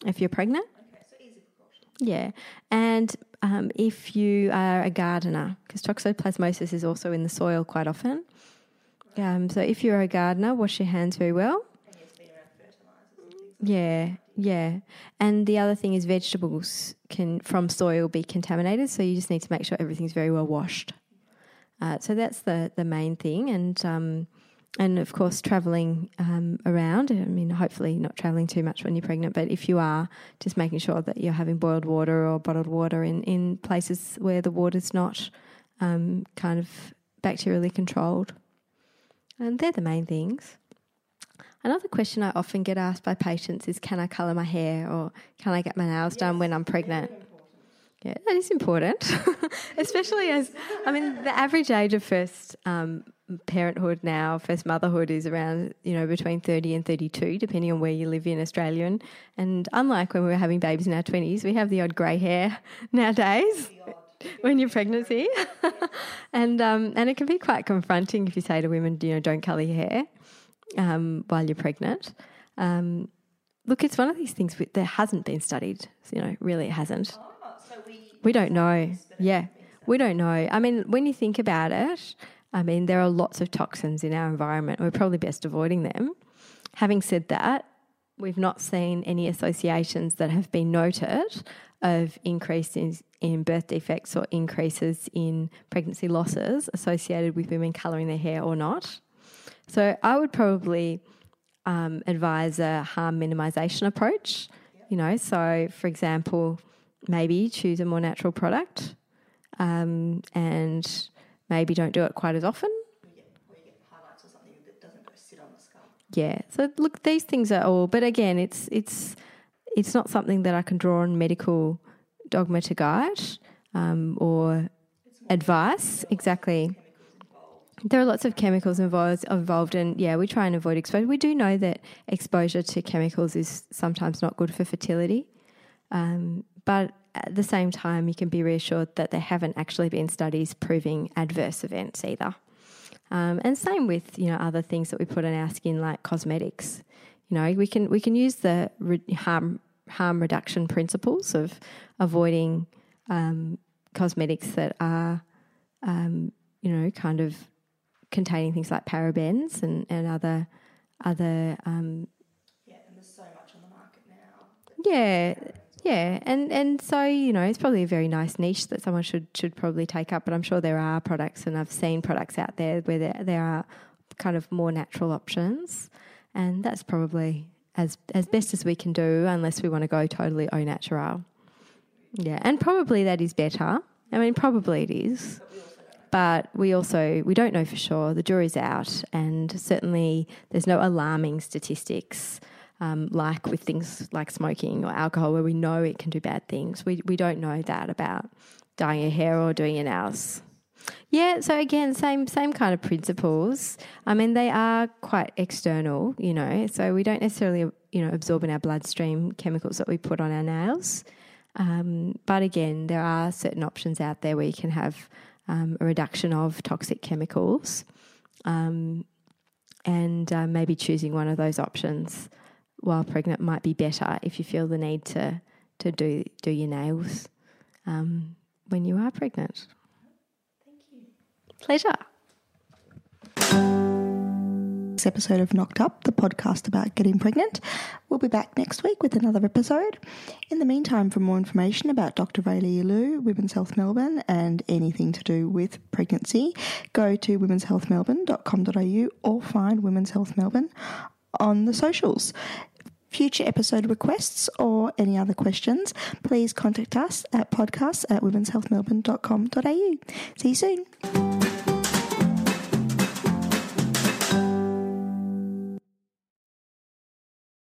if 0.05 0.19
you're 0.19 0.29
pregnant. 0.29 0.65
Okay, 0.93 1.03
so 1.09 1.15
easy 1.21 1.41
precaution. 1.57 1.87
Yeah, 1.99 2.31
and 2.69 3.15
um, 3.41 3.71
if 3.75 4.17
you 4.17 4.51
are 4.51 4.83
a 4.83 4.89
gardener, 4.89 5.55
because 5.65 5.81
toxoplasmosis 5.81 6.73
is 6.73 6.83
also 6.83 7.13
in 7.13 7.23
the 7.23 7.29
soil 7.29 7.63
quite 7.63 7.87
often. 7.87 8.25
Um, 9.15 9.49
so 9.49 9.61
if 9.61 9.81
you're 9.83 10.01
a 10.01 10.07
gardener, 10.07 10.53
wash 10.53 10.79
your 10.79 10.87
hands 10.87 11.15
very 11.15 11.31
well. 11.31 11.63
And 11.87 11.95
yes, 11.99 12.11
being 12.17 12.29
around 12.31 12.49
fertilisers 12.57 13.17
and 13.17 13.59
things. 13.59 13.69
Yeah, 13.69 14.09
yeah. 14.35 14.79
And 15.21 15.47
the 15.47 15.57
other 15.57 15.75
thing 15.75 15.93
is 15.93 16.03
vegetables 16.03 16.95
can 17.09 17.39
from 17.39 17.69
soil 17.69 18.09
be 18.09 18.23
contaminated, 18.23 18.89
so 18.89 19.03
you 19.03 19.15
just 19.15 19.29
need 19.29 19.41
to 19.41 19.51
make 19.51 19.63
sure 19.63 19.77
everything's 19.79 20.13
very 20.13 20.31
well 20.31 20.45
washed. 20.45 20.93
Uh, 21.81 21.97
so 21.99 22.13
that's 22.13 22.41
the 22.41 22.71
the 22.75 22.85
main 22.85 23.15
thing, 23.15 23.49
and 23.49 23.83
um, 23.85 24.27
and 24.79 24.99
of 24.99 25.11
course 25.13 25.41
traveling 25.41 26.09
um, 26.19 26.59
around. 26.65 27.11
I 27.11 27.15
mean, 27.15 27.49
hopefully 27.49 27.97
not 27.97 28.15
traveling 28.15 28.47
too 28.47 28.63
much 28.63 28.83
when 28.83 28.95
you're 28.95 29.01
pregnant, 29.01 29.33
but 29.33 29.49
if 29.49 29.67
you 29.67 29.79
are, 29.79 30.07
just 30.39 30.57
making 30.57 30.79
sure 30.79 31.01
that 31.01 31.17
you're 31.17 31.33
having 31.33 31.57
boiled 31.57 31.85
water 31.85 32.27
or 32.27 32.39
bottled 32.39 32.67
water 32.67 33.03
in 33.03 33.23
in 33.23 33.57
places 33.57 34.17
where 34.19 34.41
the 34.41 34.51
water's 34.51 34.93
not 34.93 35.29
um, 35.79 36.25
kind 36.35 36.59
of 36.59 36.93
bacterially 37.23 37.73
controlled. 37.73 38.33
And 39.39 39.57
they're 39.57 39.71
the 39.71 39.81
main 39.81 40.05
things. 40.05 40.57
Another 41.63 41.87
question 41.87 42.23
I 42.23 42.31
often 42.35 42.63
get 42.63 42.77
asked 42.77 43.03
by 43.03 43.15
patients 43.15 43.67
is 43.67 43.79
Can 43.79 43.99
I 43.99 44.07
colour 44.07 44.33
my 44.33 44.43
hair 44.43 44.89
or 44.89 45.11
can 45.37 45.53
I 45.53 45.61
get 45.61 45.77
my 45.77 45.85
nails 45.85 46.15
done 46.15 46.39
when 46.39 46.53
I'm 46.53 46.65
pregnant? 46.65 47.11
Yeah, 48.03 48.15
that 48.25 48.35
is 48.35 48.49
important, 48.49 49.11
especially 49.77 50.29
as 50.29 50.51
I 50.87 50.91
mean, 50.91 51.23
the 51.23 51.37
average 51.37 51.69
age 51.69 51.93
of 51.93 52.03
first 52.03 52.55
um, 52.65 53.03
parenthood 53.45 53.99
now, 54.01 54.39
first 54.39 54.65
motherhood 54.65 55.11
is 55.11 55.27
around 55.27 55.75
you 55.83 55.93
know 55.93 56.07
between 56.07 56.41
thirty 56.41 56.73
and 56.73 56.83
thirty-two, 56.83 57.37
depending 57.37 57.71
on 57.71 57.79
where 57.79 57.91
you 57.91 58.09
live 58.09 58.25
in 58.25 58.41
Australia. 58.41 58.85
And, 58.85 59.03
and 59.37 59.69
unlike 59.73 60.15
when 60.15 60.23
we 60.23 60.29
were 60.29 60.35
having 60.35 60.59
babies 60.59 60.87
in 60.87 60.93
our 60.93 61.03
twenties, 61.03 61.43
we 61.43 61.53
have 61.53 61.69
the 61.69 61.81
odd 61.81 61.93
grey 61.93 62.17
hair 62.17 62.57
nowadays 62.91 63.69
when 64.41 64.57
you're 64.57 64.69
pregnancy, 64.69 65.27
and 66.33 66.59
um, 66.59 66.93
and 66.95 67.07
it 67.07 67.17
can 67.17 67.27
be 67.27 67.37
quite 67.37 67.67
confronting 67.67 68.27
if 68.27 68.35
you 68.35 68.41
say 68.41 68.61
to 68.61 68.67
women, 68.67 68.97
you 69.01 69.13
know, 69.13 69.19
don't 69.19 69.41
colour 69.41 69.61
your 69.61 69.75
hair 69.75 70.05
um, 70.77 71.23
while 71.27 71.45
you're 71.45 71.55
pregnant. 71.55 72.15
Um, 72.57 73.09
look, 73.67 73.83
it's 73.83 73.97
one 73.97 74.09
of 74.09 74.17
these 74.17 74.33
things 74.33 74.55
that 74.73 74.83
hasn't 74.83 75.25
been 75.25 75.41
studied. 75.41 75.87
You 76.11 76.21
know, 76.21 76.35
really, 76.39 76.65
it 76.65 76.71
hasn't. 76.71 77.15
We 78.23 78.31
don't 78.31 78.51
know. 78.51 78.91
Yeah, 79.19 79.45
we 79.85 79.97
don't 79.97 80.17
know. 80.17 80.47
I 80.51 80.59
mean, 80.59 80.83
when 80.87 81.05
you 81.05 81.13
think 81.13 81.39
about 81.39 81.71
it, 81.71 82.15
I 82.53 82.63
mean, 82.63 82.85
there 82.85 82.99
are 82.99 83.09
lots 83.09 83.41
of 83.41 83.49
toxins 83.49 84.03
in 84.03 84.13
our 84.13 84.27
environment. 84.27 84.79
We're 84.79 84.91
probably 84.91 85.17
best 85.17 85.45
avoiding 85.45 85.83
them. 85.83 86.13
Having 86.75 87.01
said 87.01 87.27
that, 87.29 87.65
we've 88.17 88.37
not 88.37 88.61
seen 88.61 89.03
any 89.03 89.27
associations 89.27 90.15
that 90.15 90.29
have 90.29 90.51
been 90.51 90.71
noted 90.71 91.43
of 91.81 92.19
increases 92.23 93.03
in 93.21 93.43
birth 93.43 93.67
defects 93.67 94.15
or 94.15 94.25
increases 94.31 95.09
in 95.13 95.49
pregnancy 95.69 96.07
losses 96.07 96.69
associated 96.73 97.35
with 97.35 97.49
women 97.49 97.73
colouring 97.73 98.07
their 98.07 98.17
hair 98.17 98.43
or 98.43 98.55
not. 98.55 98.99
So 99.67 99.97
I 100.03 100.19
would 100.19 100.31
probably 100.31 101.01
um, 101.65 102.01
advise 102.05 102.59
a 102.59 102.83
harm 102.83 103.19
minimisation 103.19 103.87
approach. 103.87 104.49
You 104.89 104.97
know, 104.97 105.17
so 105.17 105.69
for 105.71 105.87
example, 105.87 106.59
maybe 107.07 107.49
choose 107.49 107.79
a 107.79 107.85
more 107.85 107.99
natural 107.99 108.31
product 108.31 108.95
um, 109.59 110.21
and 110.33 111.09
maybe 111.49 111.73
don't 111.73 111.91
do 111.91 112.03
it 112.03 112.15
quite 112.15 112.35
as 112.35 112.43
often. 112.43 112.69
Yeah. 116.13 116.39
So 116.49 116.69
look, 116.77 117.03
these 117.03 117.23
things 117.23 117.51
are 117.51 117.63
all, 117.63 117.87
but 117.87 118.03
again, 118.03 118.37
it's 118.37 118.67
it's 118.71 119.15
it's 119.77 119.93
not 119.93 120.09
something 120.09 120.43
that 120.43 120.53
I 120.53 120.61
can 120.61 120.77
draw 120.77 121.01
on 121.01 121.17
medical 121.17 121.79
dogma 122.29 122.61
to 122.61 122.75
guide 122.75 123.21
um, 123.73 124.17
or 124.19 124.69
advice. 125.29 126.03
Exactly. 126.09 126.75
There 127.83 127.99
are 127.99 128.05
lots 128.05 128.25
of 128.25 128.35
chemicals 128.35 128.79
involved, 128.79 129.23
involved, 129.31 129.73
and 129.73 129.99
yeah, 129.99 130.15
we 130.15 130.27
try 130.27 130.45
and 130.45 130.55
avoid 130.55 130.77
exposure. 130.77 131.07
We 131.07 131.17
do 131.17 131.33
know 131.33 131.57
that 131.57 131.79
exposure 132.07 132.61
to 132.61 132.81
chemicals 132.81 133.35
is 133.35 133.63
sometimes 133.71 134.21
not 134.21 134.37
good 134.37 134.53
for 134.53 134.65
fertility, 134.65 135.25
um, 135.89 136.43
but 136.65 136.91
at 137.13 137.35
the 137.35 137.43
same 137.43 137.71
time, 137.71 138.07
you 138.07 138.13
can 138.13 138.29
be 138.29 138.41
reassured 138.43 138.95
that 138.95 139.11
there 139.11 139.19
haven't 139.19 139.57
actually 139.57 139.89
been 139.89 140.07
studies 140.07 140.53
proving 140.53 141.09
adverse 141.15 141.63
events 141.63 142.03
either. 142.05 142.35
Um, 143.09 143.41
and 143.43 143.57
same 143.57 143.87
with 143.87 144.17
you 144.17 144.27
know 144.27 144.37
other 144.37 144.61
things 144.61 144.89
that 144.89 144.99
we 144.99 145.05
put 145.05 145.25
on 145.25 145.33
our 145.33 145.49
skin, 145.49 145.81
like 145.81 146.03
cosmetics. 146.03 146.83
You 147.29 147.35
know, 147.35 147.51
we 147.53 147.67
can 147.67 147.89
we 147.89 147.99
can 147.99 148.15
use 148.15 148.35
the 148.35 148.71
re- 148.79 149.01
harm 149.13 149.59
harm 149.89 150.21
reduction 150.21 150.67
principles 150.67 151.35
of 151.35 151.59
avoiding 151.99 152.67
um, 153.09 153.57
cosmetics 153.93 154.47
that 154.51 154.77
are 154.79 155.21
um, 155.83 156.31
you 156.61 156.71
know 156.71 156.89
kind 156.91 157.19
of 157.19 157.35
containing 158.11 158.53
things 158.53 158.71
like 158.71 158.85
parabens 158.85 159.63
and, 159.63 159.85
and 159.89 160.07
other 160.07 160.47
other 161.03 161.57
um, 161.65 162.07
Yeah, 162.65 162.75
and 162.87 162.95
there's 162.95 163.07
so 163.07 163.23
much 163.23 163.53
on 163.55 163.61
the 163.61 163.75
market 163.75 164.03
now. 164.07 164.45
yeah 164.85 165.33
yeah 165.83 166.19
and 166.23 166.51
and 166.51 166.81
so 166.81 167.03
you 167.03 167.33
know 167.33 167.41
it's 167.41 167.57
probably 167.57 167.83
a 167.83 167.87
very 167.87 168.07
nice 168.07 168.37
niche 168.37 168.67
that 168.67 168.81
someone 168.81 169.03
should 169.03 169.27
should 169.33 169.55
probably 169.55 169.85
take 169.85 170.13
up 170.13 170.25
but 170.25 170.33
i'm 170.33 170.43
sure 170.43 170.61
there 170.61 170.77
are 170.77 170.99
products 171.01 171.45
and 171.45 171.57
i've 171.57 171.71
seen 171.71 172.01
products 172.01 172.37
out 172.37 172.57
there 172.57 172.81
where 172.81 172.99
there, 172.99 173.19
there 173.21 173.43
are 173.43 173.65
kind 174.17 174.37
of 174.37 174.51
more 174.51 174.71
natural 174.71 175.11
options 175.11 175.89
and 176.33 176.63
that's 176.63 176.83
probably 176.83 177.47
as 177.75 177.97
as 178.13 178.25
best 178.25 178.53
as 178.53 178.63
we 178.65 178.75
can 178.75 178.93
do 178.93 179.25
unless 179.27 179.61
we 179.61 179.69
want 179.69 179.81
to 179.81 179.87
go 179.87 180.05
totally 180.05 180.47
au 180.51 180.63
natural 180.63 181.23
yeah 182.13 182.39
and 182.41 182.59
probably 182.59 183.03
that 183.03 183.21
is 183.21 183.33
better. 183.33 183.79
I 184.11 184.17
mean 184.17 184.33
probably 184.33 184.83
it 184.83 184.91
is 184.91 185.39
but 186.11 186.49
we 186.53 186.73
also 186.73 187.23
we 187.25 187.33
don't 187.33 187.53
know 187.53 187.65
for 187.65 187.77
sure. 187.77 188.13
The 188.13 188.21
jury's 188.21 188.57
out 188.57 189.03
and 189.13 189.59
certainly 189.59 190.27
there's 190.49 190.67
no 190.67 190.85
alarming 190.85 191.39
statistics 191.39 192.41
um, 192.81 193.07
like 193.11 193.45
with 193.45 193.61
things 193.61 194.09
like 194.11 194.31
smoking 194.31 194.83
or 194.83 194.91
alcohol, 194.91 195.31
where 195.31 195.43
we 195.43 195.53
know 195.53 195.83
it 195.83 195.99
can 195.99 196.09
do 196.09 196.19
bad 196.19 196.47
things. 196.49 196.83
We, 196.85 197.01
we 197.05 197.15
don't 197.15 197.39
know 197.39 197.61
that 197.61 197.89
about 197.89 198.29
dyeing 198.75 199.03
your 199.03 199.11
hair 199.11 199.39
or 199.39 199.53
doing 199.53 199.75
your 199.75 199.85
nails. 199.85 200.41
Yeah, 201.11 201.41
so 201.41 201.59
again, 201.59 201.93
same 201.93 202.25
same 202.25 202.51
kind 202.51 202.73
of 202.73 202.81
principles. 202.81 203.77
I 204.07 204.15
mean, 204.15 204.33
they 204.33 204.49
are 204.49 204.87
quite 205.01 205.31
external, 205.37 206.15
you 206.17 206.33
know. 206.33 206.65
So 206.65 206.93
we 206.95 207.03
don't 207.03 207.21
necessarily, 207.21 207.71
you 207.91 208.01
know, 208.03 208.09
absorb 208.11 208.43
in 208.43 208.49
our 208.49 208.57
bloodstream 208.57 209.31
chemicals 209.33 209.77
that 209.77 209.87
we 209.87 209.99
put 209.99 210.19
on 210.19 210.31
our 210.31 210.41
nails. 210.41 211.03
Um, 211.57 212.15
but 212.25 212.41
again, 212.41 212.87
there 212.87 213.03
are 213.03 213.31
certain 213.31 213.63
options 213.63 214.01
out 214.01 214.21
there 214.21 214.35
where 214.35 214.45
you 214.45 214.53
can 214.53 214.71
have 214.71 215.07
um, 215.47 215.77
a 215.79 215.85
reduction 215.85 216.33
of 216.33 216.63
toxic 216.63 217.03
chemicals, 217.03 217.85
um, 218.45 219.05
and 219.85 220.33
uh, 220.33 220.47
maybe 220.47 220.75
choosing 220.75 221.13
one 221.13 221.27
of 221.27 221.37
those 221.37 221.59
options 221.59 222.27
while 222.81 223.03
pregnant 223.03 223.39
might 223.39 223.63
be 223.63 223.73
better 223.73 224.19
if 224.21 224.37
you 224.37 224.45
feel 224.45 224.67
the 224.67 224.77
need 224.77 225.05
to 225.05 225.41
to 225.79 225.91
do 225.91 226.23
do 226.41 226.51
your 226.51 226.67
nails 226.67 227.27
um, 227.87 228.35
when 228.69 228.85
you 228.85 228.97
are 228.97 229.11
pregnant. 229.11 229.67
Thank 230.65 230.81
you. 230.91 231.01
Pleasure. 231.59 231.95
This 235.01 235.07
episode 235.07 235.39
of 235.39 235.51
Knocked 235.55 235.79
Up, 235.81 236.03
the 236.03 236.11
podcast 236.11 236.67
about 236.67 236.93
getting 236.93 237.17
pregnant. 237.17 237.59
We'll 238.07 238.19
be 238.19 238.27
back 238.27 238.55
next 238.55 238.83
week 238.83 239.01
with 239.01 239.15
another 239.15 239.43
episode. 239.43 239.97
In 240.51 240.59
the 240.59 240.65
meantime, 240.65 241.09
for 241.09 241.21
more 241.21 241.37
information 241.39 241.89
about 241.89 242.15
Dr. 242.15 242.43
Raelia 242.43 242.83
Lew, 242.83 243.19
Women's 243.19 243.53
Health 243.53 243.75
Melbourne, 243.77 244.23
and 244.27 244.61
anything 244.69 245.11
to 245.13 245.23
do 245.23 245.49
with 245.49 245.79
pregnancy, 245.89 246.53
go 246.93 247.15
to 247.15 247.39
womenshealthmelbourne.com.au 247.39 249.09
or 249.23 249.41
find 249.41 249.81
Women's 249.81 250.11
Health 250.11 250.37
Melbourne 250.37 250.69
on 251.39 251.65
the 251.65 251.73
socials. 251.73 252.31
Future 253.11 253.43
episode 253.45 253.87
requests 253.87 254.49
or 254.57 254.93
any 254.97 255.17
other 255.17 255.33
questions, 255.33 255.93
please 256.23 256.53
contact 256.53 256.95
us 256.95 257.25
at 257.33 257.51
podcasts 257.51 258.05
at 258.09 258.23
womenshealthmelbourne.com.au. 258.23 260.13
See 260.37 260.49
you 260.49 260.55
soon. 260.55 261.50